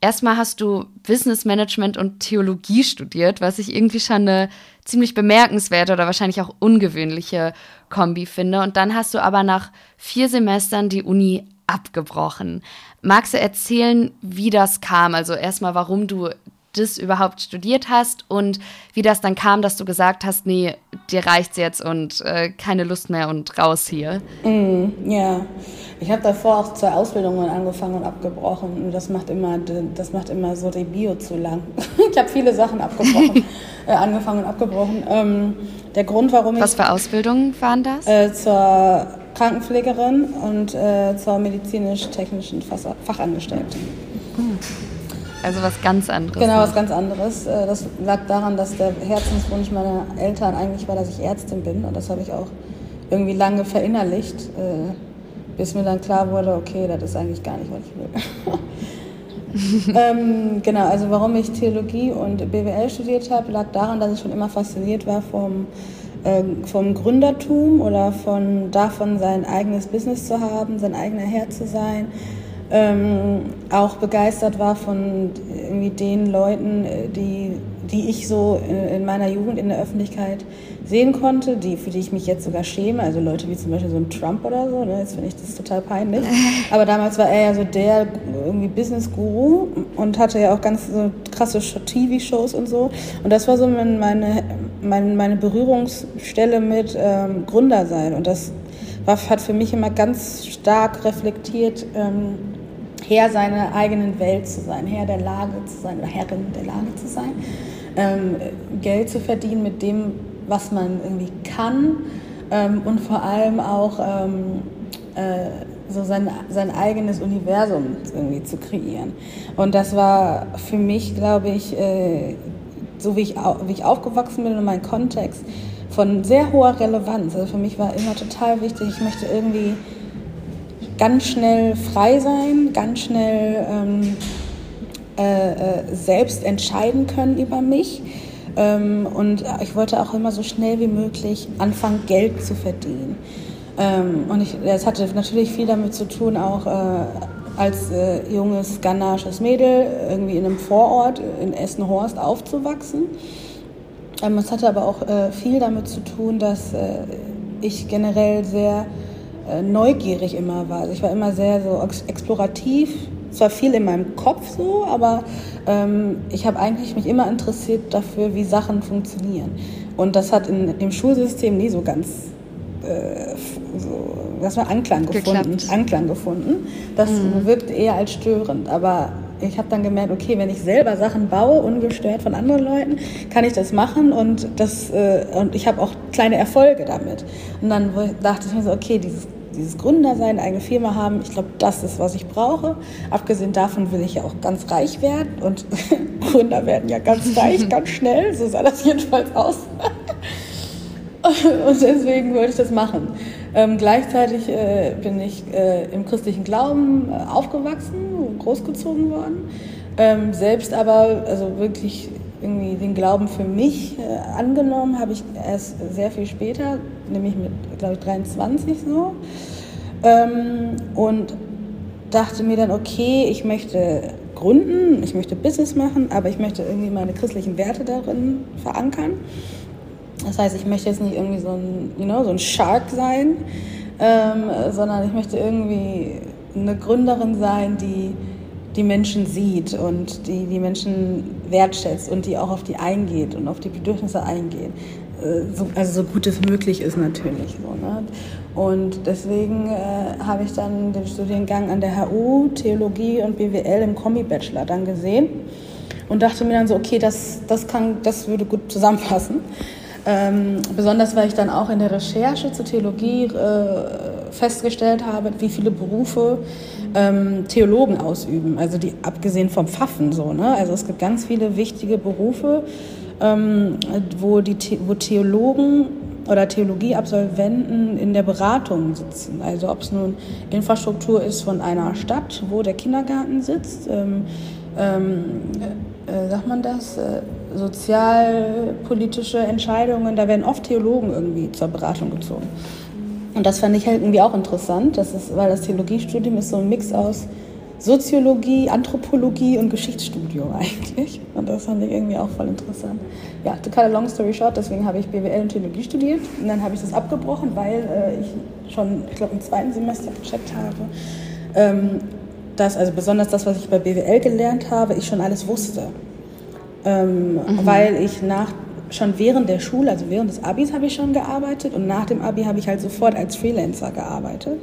Erstmal 0.00 0.36
hast 0.36 0.60
du 0.60 0.84
Business 1.04 1.44
Management 1.44 1.96
und 1.96 2.20
Theologie 2.20 2.84
studiert, 2.84 3.40
was 3.40 3.58
ich 3.58 3.74
irgendwie 3.74 3.98
schon 3.98 4.28
eine 4.28 4.48
ziemlich 4.84 5.12
bemerkenswerte 5.12 5.92
oder 5.92 6.06
wahrscheinlich 6.06 6.40
auch 6.40 6.54
ungewöhnliche 6.60 7.52
Kombi 7.88 8.26
finde. 8.26 8.60
Und 8.60 8.76
dann 8.76 8.94
hast 8.94 9.12
du 9.12 9.20
aber 9.20 9.42
nach 9.42 9.72
vier 9.96 10.28
Semestern 10.28 10.88
die 10.88 11.02
Uni 11.02 11.48
abgebrochen. 11.66 12.62
Magst 13.02 13.34
du 13.34 13.40
erzählen, 13.40 14.12
wie 14.20 14.50
das 14.50 14.80
kam? 14.80 15.16
Also 15.16 15.34
erstmal, 15.34 15.74
warum 15.74 16.06
du 16.06 16.28
das 16.74 16.98
überhaupt 16.98 17.40
studiert 17.40 17.88
hast 17.88 18.24
und 18.28 18.58
wie 18.92 19.02
das 19.02 19.20
dann 19.20 19.34
kam, 19.34 19.62
dass 19.62 19.76
du 19.76 19.84
gesagt 19.84 20.24
hast, 20.24 20.46
nee, 20.46 20.76
dir 21.10 21.26
reicht's 21.26 21.56
jetzt 21.56 21.84
und 21.84 22.20
äh, 22.22 22.50
keine 22.50 22.84
Lust 22.84 23.10
mehr 23.10 23.28
und 23.28 23.56
raus 23.58 23.86
hier. 23.86 24.20
Mm, 24.42 25.10
ja, 25.10 25.40
ich 26.00 26.10
habe 26.10 26.22
davor 26.22 26.58
auch 26.58 26.74
zwei 26.74 26.92
Ausbildungen 26.92 27.48
angefangen 27.48 27.94
und 27.94 28.04
abgebrochen 28.04 28.84
und 28.84 28.92
das 28.92 29.08
macht 29.08 29.30
immer, 29.30 29.58
das 29.94 30.12
macht 30.12 30.30
immer 30.30 30.56
so 30.56 30.70
die 30.70 30.84
Bio 30.84 31.14
zu 31.16 31.36
lang. 31.36 31.62
ich 32.10 32.18
habe 32.18 32.28
viele 32.28 32.54
Sachen 32.54 32.80
abgebrochen, 32.80 33.44
äh, 33.86 33.92
angefangen 33.92 34.40
und 34.40 34.48
abgebrochen. 34.48 35.04
Ähm, 35.08 35.56
der 35.94 36.04
Grund, 36.04 36.32
warum 36.32 36.56
ich... 36.56 36.62
Was 36.62 36.74
für 36.74 36.90
Ausbildungen 36.90 37.54
waren 37.60 37.82
das? 37.82 38.06
Äh, 38.06 38.32
zur 38.32 39.06
Krankenpflegerin 39.34 40.24
und 40.24 40.74
äh, 40.74 41.16
zur 41.16 41.38
medizinisch-technischen 41.38 42.62
Fachangestellten. 42.62 43.80
Also 45.44 45.62
was 45.62 45.80
ganz 45.82 46.08
anderes. 46.08 46.40
Genau, 46.40 46.58
was 46.58 46.74
ganz 46.74 46.90
anderes. 46.90 47.46
Äh, 47.46 47.66
das 47.66 47.84
lag 48.02 48.20
daran, 48.26 48.56
dass 48.56 48.76
der 48.76 48.92
Herzenswunsch 49.06 49.70
meiner 49.70 50.06
Eltern 50.18 50.54
eigentlich 50.54 50.88
war, 50.88 50.96
dass 50.96 51.10
ich 51.10 51.22
Ärztin 51.22 51.62
bin. 51.62 51.84
Und 51.84 51.94
das 51.94 52.08
habe 52.08 52.22
ich 52.22 52.32
auch 52.32 52.46
irgendwie 53.10 53.34
lange 53.34 53.64
verinnerlicht, 53.66 54.40
äh, 54.56 54.92
bis 55.58 55.74
mir 55.74 55.82
dann 55.82 56.00
klar 56.00 56.30
wurde, 56.30 56.54
okay, 56.54 56.88
das 56.88 57.10
ist 57.10 57.16
eigentlich 57.16 57.42
gar 57.42 57.58
nicht, 57.58 57.70
was 57.70 57.80
ich 57.84 58.54
will. 59.84 59.94
ähm, 59.94 60.62
genau, 60.62 60.88
also 60.88 61.10
warum 61.10 61.36
ich 61.36 61.50
Theologie 61.50 62.10
und 62.10 62.50
BWL 62.50 62.88
studiert 62.88 63.30
habe, 63.30 63.52
lag 63.52 63.66
daran, 63.72 64.00
dass 64.00 64.14
ich 64.14 64.20
schon 64.20 64.32
immer 64.32 64.48
fasziniert 64.48 65.06
war 65.06 65.20
vom 65.20 65.66
ähm, 66.24 66.64
vom 66.64 66.94
Gründertum 66.94 67.82
oder 67.82 68.10
von 68.10 68.70
davon 68.70 69.18
sein 69.18 69.44
eigenes 69.44 69.86
Business 69.86 70.26
zu 70.26 70.40
haben, 70.40 70.78
sein 70.78 70.94
eigener 70.94 71.22
Herr 71.22 71.50
zu 71.50 71.66
sein. 71.66 72.06
Ähm, 72.70 73.40
auch 73.70 73.96
begeistert 73.96 74.58
war 74.58 74.74
von 74.74 75.30
irgendwie 75.68 75.90
den 75.90 76.32
Leuten, 76.32 76.84
äh, 76.84 77.08
die, 77.08 77.52
die 77.90 78.08
ich 78.08 78.26
so 78.26 78.58
in 78.90 79.04
meiner 79.04 79.28
Jugend 79.28 79.58
in 79.58 79.68
der 79.68 79.80
Öffentlichkeit 79.80 80.44
sehen 80.86 81.12
konnte, 81.12 81.56
die, 81.56 81.76
für 81.76 81.90
die 81.90 81.98
ich 81.98 82.12
mich 82.12 82.26
jetzt 82.26 82.44
sogar 82.44 82.62
schäme. 82.62 83.02
Also 83.02 83.20
Leute 83.20 83.48
wie 83.48 83.56
zum 83.56 83.70
Beispiel 83.70 83.90
so 83.90 83.96
ein 83.96 84.10
Trump 84.10 84.44
oder 84.44 84.68
so, 84.68 84.84
ne? 84.84 84.98
jetzt 84.98 85.14
finde 85.14 85.28
ich 85.28 85.36
das 85.36 85.54
total 85.54 85.80
peinlich. 85.80 86.24
Aber 86.70 86.84
damals 86.84 87.18
war 87.18 87.28
er 87.28 87.46
ja 87.46 87.54
so 87.54 87.64
der 87.64 88.06
irgendwie 88.46 88.68
Business-Guru 88.68 89.68
und 89.96 90.18
hatte 90.18 90.38
ja 90.38 90.54
auch 90.54 90.60
ganz 90.60 90.88
so 90.88 91.10
krasse 91.30 91.60
TV-Shows 91.60 92.54
und 92.54 92.68
so. 92.68 92.90
Und 93.22 93.30
das 93.30 93.48
war 93.48 93.56
so 93.56 93.66
meine, 93.66 94.42
meine, 94.82 95.14
meine 95.14 95.36
Berührungsstelle 95.36 96.60
mit 96.60 96.96
ähm, 96.98 97.46
Gründersein. 97.46 98.14
Und 98.14 98.26
das 98.26 98.52
war, 99.04 99.16
hat 99.28 99.40
für 99.40 99.52
mich 99.52 99.72
immer 99.72 99.90
ganz 99.90 100.46
stark 100.46 101.04
reflektiert, 101.04 101.84
ähm, 101.94 102.38
Herr 103.06 103.30
seiner 103.30 103.74
eigenen 103.74 104.18
Welt 104.18 104.48
zu 104.48 104.62
sein, 104.62 104.86
Herr 104.86 105.06
der 105.06 105.20
Lage 105.20 105.52
zu 105.66 105.82
sein 105.82 105.98
oder 105.98 106.06
Herrin 106.06 106.46
der 106.54 106.64
Lage 106.64 106.94
zu 106.96 107.06
sein, 107.06 107.32
ähm, 107.96 108.36
Geld 108.80 109.10
zu 109.10 109.20
verdienen 109.20 109.62
mit 109.62 109.82
dem, 109.82 110.12
was 110.48 110.72
man 110.72 111.00
irgendwie 111.02 111.30
kann 111.42 111.96
ähm, 112.50 112.82
und 112.84 113.00
vor 113.00 113.22
allem 113.22 113.60
auch 113.60 113.98
ähm, 114.00 114.62
äh, 115.16 115.50
so 115.90 116.02
sein, 116.02 116.30
sein 116.48 116.70
eigenes 116.70 117.20
Universum 117.20 117.96
irgendwie 118.14 118.42
zu 118.42 118.56
kreieren. 118.56 119.12
Und 119.56 119.74
das 119.74 119.94
war 119.94 120.46
für 120.56 120.78
mich, 120.78 121.14
glaube 121.14 121.50
ich, 121.50 121.78
äh, 121.78 122.36
so 122.98 123.16
wie 123.16 123.20
ich, 123.20 123.34
wie 123.66 123.72
ich 123.72 123.84
aufgewachsen 123.84 124.44
bin 124.44 124.56
und 124.56 124.64
mein 124.64 124.80
Kontext, 124.80 125.44
von 125.94 126.24
sehr 126.24 126.52
hoher 126.52 126.78
Relevanz. 126.78 127.34
Also 127.34 127.46
für 127.46 127.58
mich 127.58 127.78
war 127.78 127.94
immer 127.96 128.14
total 128.14 128.60
wichtig, 128.60 128.88
ich 128.88 129.00
möchte 129.00 129.26
irgendwie 129.26 129.74
ganz 130.98 131.26
schnell 131.26 131.76
frei 131.76 132.20
sein, 132.20 132.70
ganz 132.72 133.00
schnell 133.00 133.66
ähm, 133.68 134.16
äh, 135.18 135.52
äh, 135.52 135.94
selbst 135.94 136.44
entscheiden 136.44 137.06
können 137.06 137.38
über 137.38 137.60
mich. 137.60 138.02
Ähm, 138.56 139.06
und 139.12 139.44
ich 139.62 139.74
wollte 139.74 140.00
auch 140.00 140.14
immer 140.14 140.32
so 140.32 140.42
schnell 140.42 140.78
wie 140.80 140.86
möglich 140.86 141.48
anfangen, 141.58 142.02
Geld 142.06 142.44
zu 142.44 142.54
verdienen. 142.54 143.16
Ähm, 143.78 144.26
und 144.28 144.46
es 144.64 144.86
hatte 144.86 145.06
natürlich 145.14 145.50
viel 145.50 145.66
damit 145.66 145.94
zu 145.94 146.06
tun, 146.06 146.36
auch 146.36 146.66
äh, 146.66 147.04
als 147.56 147.90
äh, 147.90 148.28
junges 148.32 148.80
ghanaisches 148.80 149.40
Mädel 149.40 149.86
irgendwie 150.10 150.36
in 150.36 150.44
einem 150.44 150.58
Vorort 150.58 151.20
in 151.40 151.52
Essen-Horst 151.52 152.18
aufzuwachsen. 152.18 153.06
Ähm, 154.22 154.38
es 154.38 154.50
hatte 154.50 154.68
aber 154.68 154.86
auch 154.86 155.02
äh, 155.02 155.32
viel 155.32 155.60
damit 155.60 155.88
zu 155.88 156.00
tun, 156.00 156.38
dass 156.38 156.72
äh, 156.72 157.04
ich 157.60 157.88
generell 157.88 158.44
sehr 158.44 158.86
äh, 159.48 159.62
neugierig 159.62 160.34
immer 160.34 160.68
war. 160.68 160.82
Also 160.82 160.92
ich 160.92 161.02
war 161.02 161.10
immer 161.10 161.32
sehr 161.32 161.62
so 161.62 161.86
explorativ, 162.06 162.90
zwar 163.30 163.50
viel 163.50 163.74
in 163.74 163.84
meinem 163.84 164.16
Kopf 164.16 164.56
so, 164.56 164.84
aber 164.86 165.24
ähm, 165.66 166.18
ich 166.30 166.46
habe 166.46 166.58
eigentlich 166.58 166.94
mich 166.94 167.06
immer 167.06 167.28
interessiert 167.28 167.92
dafür, 167.92 168.34
wie 168.34 168.44
Sachen 168.44 168.82
funktionieren. 168.82 169.50
Und 169.96 170.16
das 170.16 170.32
hat 170.32 170.48
in, 170.48 170.78
im 170.78 170.90
Schulsystem 170.90 171.56
nie 171.56 171.68
so 171.68 171.82
ganz 171.82 172.08
äh, 172.82 173.34
so, 173.78 174.14
das 174.40 174.56
war 174.56 174.70
Anklang 174.70 175.06
gefunden. 175.06 175.56
Anklang 175.70 176.06
gefunden. 176.06 176.66
Das 176.96 177.10
mhm. 177.10 177.44
wirkt 177.44 177.70
eher 177.70 177.94
als 177.94 178.12
störend. 178.12 178.68
Aber 178.68 179.12
ich 179.44 179.58
habe 179.58 179.68
dann 179.68 179.82
gemerkt, 179.82 180.12
okay, 180.12 180.38
wenn 180.38 180.50
ich 180.50 180.60
selber 180.60 180.96
Sachen 180.96 181.28
baue, 181.28 181.62
ungestört 181.62 182.22
von 182.22 182.34
anderen 182.34 182.64
Leuten, 182.64 182.96
kann 183.30 183.44
ich 183.44 183.52
das 183.52 183.72
machen 183.72 184.12
und, 184.12 184.48
das, 184.56 184.90
äh, 184.90 185.26
und 185.32 185.54
ich 185.54 185.66
habe 185.66 185.80
auch 185.80 185.92
kleine 186.12 186.36
Erfolge 186.36 186.84
damit. 186.84 187.24
Und 187.60 187.70
dann 187.70 187.92
dachte 188.22 188.46
ich 188.48 188.54
mir 188.54 188.62
so, 188.62 188.72
okay, 188.72 188.98
dieses, 188.98 189.26
dieses 189.56 189.78
Gründersein, 189.78 190.38
eigene 190.38 190.60
Firma 190.60 190.94
haben, 190.94 191.20
ich 191.22 191.30
glaube, 191.30 191.48
das 191.58 191.84
ist, 191.84 191.98
was 191.98 192.14
ich 192.14 192.26
brauche. 192.26 192.76
Abgesehen 193.10 193.52
davon 193.52 193.92
will 193.92 194.00
ich 194.00 194.14
ja 194.14 194.24
auch 194.24 194.34
ganz 194.40 194.70
reich 194.70 195.00
werden 195.02 195.42
und 195.42 195.64
Gründer 196.32 196.66
werden 196.66 196.88
ja 196.88 196.98
ganz 196.98 197.36
reich, 197.36 197.68
ganz 197.68 197.88
schnell, 197.88 198.34
so 198.34 198.48
sah 198.48 198.62
das 198.62 198.84
jedenfalls 198.84 199.34
aus. 199.34 199.58
und 201.68 201.80
deswegen 201.80 202.34
wollte 202.34 202.50
ich 202.50 202.56
das 202.56 202.70
machen. 202.70 203.08
Ähm, 203.54 203.76
gleichzeitig 203.78 204.48
äh, 204.48 204.94
bin 205.00 205.20
ich 205.20 205.44
äh, 205.52 205.84
im 205.92 206.04
christlichen 206.04 206.42
Glauben 206.42 207.08
äh, 207.10 207.30
aufgewachsen, 207.30 208.38
großgezogen 208.40 209.10
worden. 209.10 209.48
Ähm, 209.96 210.34
selbst 210.34 210.74
aber, 210.74 211.24
also 211.26 211.56
wirklich 211.58 212.08
irgendwie 212.42 212.74
den 212.74 212.94
Glauben 212.94 213.28
für 213.28 213.44
mich 213.44 213.96
äh, 213.98 214.02
angenommen, 214.36 214.98
habe 214.98 215.12
ich 215.12 215.22
erst 215.34 215.76
sehr 215.94 216.10
viel 216.10 216.26
später, 216.26 216.78
nämlich 217.08 217.36
mit, 217.36 217.52
glaube 217.78 217.94
ich, 217.94 218.00
23 218.00 218.76
so. 218.84 219.14
Ähm, 220.02 220.76
und 220.94 221.34
dachte 222.10 222.42
mir 222.42 222.56
dann, 222.56 222.72
okay, 222.72 223.26
ich 223.30 223.44
möchte 223.44 224.14
gründen, 224.34 225.02
ich 225.02 225.14
möchte 225.14 225.36
Business 225.36 225.74
machen, 225.74 226.10
aber 226.10 226.28
ich 226.28 226.38
möchte 226.38 226.62
irgendwie 226.62 226.90
meine 226.90 227.12
christlichen 227.12 227.56
Werte 227.56 227.84
darin 227.84 228.44
verankern. 228.62 229.12
Das 230.26 230.38
heißt, 230.38 230.56
ich 230.56 230.66
möchte 230.66 230.88
jetzt 230.88 231.00
nicht 231.00 231.14
irgendwie 231.14 231.40
so 231.40 231.50
ein, 231.50 231.92
you 231.98 232.04
know, 232.04 232.24
so 232.24 232.30
ein 232.30 232.38
Shark 232.38 232.84
sein, 232.90 233.36
ähm, 233.98 234.44
sondern 234.72 235.06
ich 235.06 235.12
möchte 235.12 235.36
irgendwie 235.36 236.20
eine 236.54 236.76
Gründerin 236.76 237.38
sein, 237.38 237.76
die 237.78 238.12
die 238.76 238.82
Menschen 238.82 239.26
sieht 239.26 239.74
und 239.74 240.26
die 240.26 240.46
die 240.46 240.58
Menschen 240.58 241.36
wertschätzt 241.48 242.10
und 242.10 242.26
die 242.26 242.36
auch 242.36 242.50
auf 242.50 242.64
die 242.64 242.76
eingeht 242.76 243.34
und 243.36 243.46
auf 243.46 243.60
die 243.60 243.68
Bedürfnisse 243.68 244.22
eingeht. 244.22 244.70
Äh, 245.22 245.54
so, 245.54 245.68
also 245.74 246.02
so 246.02 246.08
gut 246.08 246.26
es 246.26 246.40
möglich 246.40 246.80
ist 246.80 246.96
natürlich. 246.96 247.56
So, 247.62 247.74
ne? 247.74 248.02
Und 248.54 249.06
deswegen 249.06 249.68
äh, 249.68 250.22
habe 250.24 250.44
ich 250.44 250.52
dann 250.52 250.92
den 250.92 251.06
Studiengang 251.06 251.70
an 251.70 251.80
der 251.80 252.08
HU, 252.08 252.48
Theologie 252.48 253.22
und 253.22 253.36
BWL 253.36 253.82
im 253.82 253.94
Kombi-Bachelor 253.94 254.64
dann 254.64 254.84
gesehen 254.84 255.28
und 256.08 256.22
dachte 256.22 256.44
mir 256.44 256.54
dann 256.54 256.68
so, 256.68 256.76
okay, 256.76 256.98
das, 256.98 257.40
das, 257.46 257.66
kann, 257.66 257.98
das 258.02 258.28
würde 258.28 258.44
gut 258.44 258.70
zusammenpassen. 258.70 259.40
Ähm, 260.06 260.60
besonders 260.76 261.16
weil 261.16 261.28
ich 261.28 261.34
dann 261.34 261.48
auch 261.48 261.70
in 261.70 261.78
der 261.78 261.90
Recherche 261.90 262.52
zur 262.52 262.66
Theologie 262.66 263.24
äh, 263.24 264.30
festgestellt 264.30 265.06
habe, 265.06 265.30
wie 265.38 265.48
viele 265.48 265.70
Berufe 265.70 266.38
ähm, 266.94 267.48
Theologen 267.48 267.98
ausüben, 267.98 268.58
also 268.58 268.76
die 268.76 268.92
abgesehen 269.02 269.48
vom 269.48 269.66
Pfaffen 269.66 270.12
so. 270.12 270.32
Ne? 270.32 270.54
Also 270.56 270.74
es 270.74 270.86
gibt 270.86 270.98
ganz 270.98 271.24
viele 271.24 271.56
wichtige 271.56 271.96
Berufe, 271.96 272.64
ähm, 273.20 273.78
wo, 274.18 274.40
die, 274.40 274.78
wo 274.86 274.94
Theologen 274.94 275.86
oder 276.28 276.48
Theologieabsolventen 276.48 277.98
in 277.98 278.12
der 278.12 278.22
Beratung 278.22 278.94
sitzen. 278.94 279.40
Also 279.42 279.70
ob 279.70 279.82
es 279.82 279.92
nun 279.92 280.16
Infrastruktur 280.50 281.22
ist 281.22 281.42
von 281.42 281.60
einer 281.60 281.94
Stadt, 281.94 282.42
wo 282.48 282.62
der 282.62 282.74
Kindergarten 282.74 283.42
sitzt, 283.42 283.88
ähm, 283.90 284.26
ähm, 284.78 285.24
äh, 286.06 286.28
sagt 286.28 286.46
man 286.46 286.62
das, 286.62 286.96
äh, 286.98 287.20
sozialpolitische 287.54 289.38
Entscheidungen, 289.38 290.16
da 290.16 290.28
werden 290.28 290.44
oft 290.44 290.64
Theologen 290.64 291.12
irgendwie 291.12 291.52
zur 291.52 291.68
Beratung 291.68 292.10
gezogen. 292.10 292.48
Und 293.34 293.44
das 293.44 293.58
fand 293.58 293.76
ich 293.76 293.86
halt 293.86 294.00
irgendwie 294.00 294.20
auch 294.20 294.34
interessant, 294.34 294.96
das 294.96 295.12
ist, 295.12 295.36
weil 295.36 295.50
das 295.50 295.62
Theologiestudium 295.62 296.38
ist 296.38 296.50
so 296.50 296.56
ein 296.58 296.68
Mix 296.68 296.92
aus 296.92 297.26
Soziologie, 297.78 298.70
Anthropologie 298.70 299.58
und 299.58 299.68
Geschichtsstudium 299.68 300.54
eigentlich. 300.54 301.20
Und 301.34 301.48
das 301.48 301.64
fand 301.64 301.82
ich 301.82 301.90
irgendwie 301.90 302.16
auch 302.16 302.28
voll 302.30 302.48
interessant. 302.48 303.00
Ja, 303.44 303.56
to 303.56 303.68
cut 303.68 303.84
a 303.84 303.88
long 303.88 304.08
story 304.08 304.32
short, 304.32 304.56
deswegen 304.56 304.86
habe 304.86 304.98
ich 304.98 305.06
BWL 305.08 305.42
und 305.42 305.48
Theologie 305.50 305.82
studiert. 305.82 306.20
Und 306.40 306.48
dann 306.48 306.62
habe 306.62 306.74
ich 306.74 306.80
das 306.80 306.94
abgebrochen, 306.94 307.50
weil 307.54 307.74
äh, 307.74 308.20
ich 308.20 308.74
schon, 308.74 309.02
ich 309.10 309.16
glaube, 309.16 309.34
im 309.34 309.40
zweiten 309.40 309.72
Semester 309.72 310.10
gecheckt 310.22 310.54
habe, 310.54 310.76
ähm, 311.54 312.00
dass, 312.56 312.76
also 312.76 312.92
besonders 312.92 313.28
das, 313.28 313.44
was 313.44 313.58
ich 313.58 313.68
bei 313.68 313.78
BWL 313.78 314.20
gelernt 314.20 314.70
habe, 314.70 314.94
ich 314.94 315.06
schon 315.06 315.20
alles 315.20 315.46
wusste. 315.46 315.88
Ähm, 316.84 317.34
mhm. 317.34 317.60
Weil 317.64 317.96
ich 317.96 318.22
nach, 318.22 318.52
schon 318.90 319.14
während 319.18 319.48
der 319.48 319.58
Schule, 319.58 319.90
also 319.90 320.06
während 320.08 320.30
des 320.30 320.44
Abis 320.44 320.72
habe 320.72 320.86
ich 320.86 320.94
schon 320.94 321.12
gearbeitet 321.12 321.74
und 321.74 321.86
nach 321.86 322.04
dem 322.04 322.20
Abi 322.20 322.44
habe 322.44 322.58
ich 322.58 322.68
halt 322.68 322.80
sofort 322.80 323.16
als 323.16 323.36
Freelancer 323.36 323.90
gearbeitet. 323.90 324.58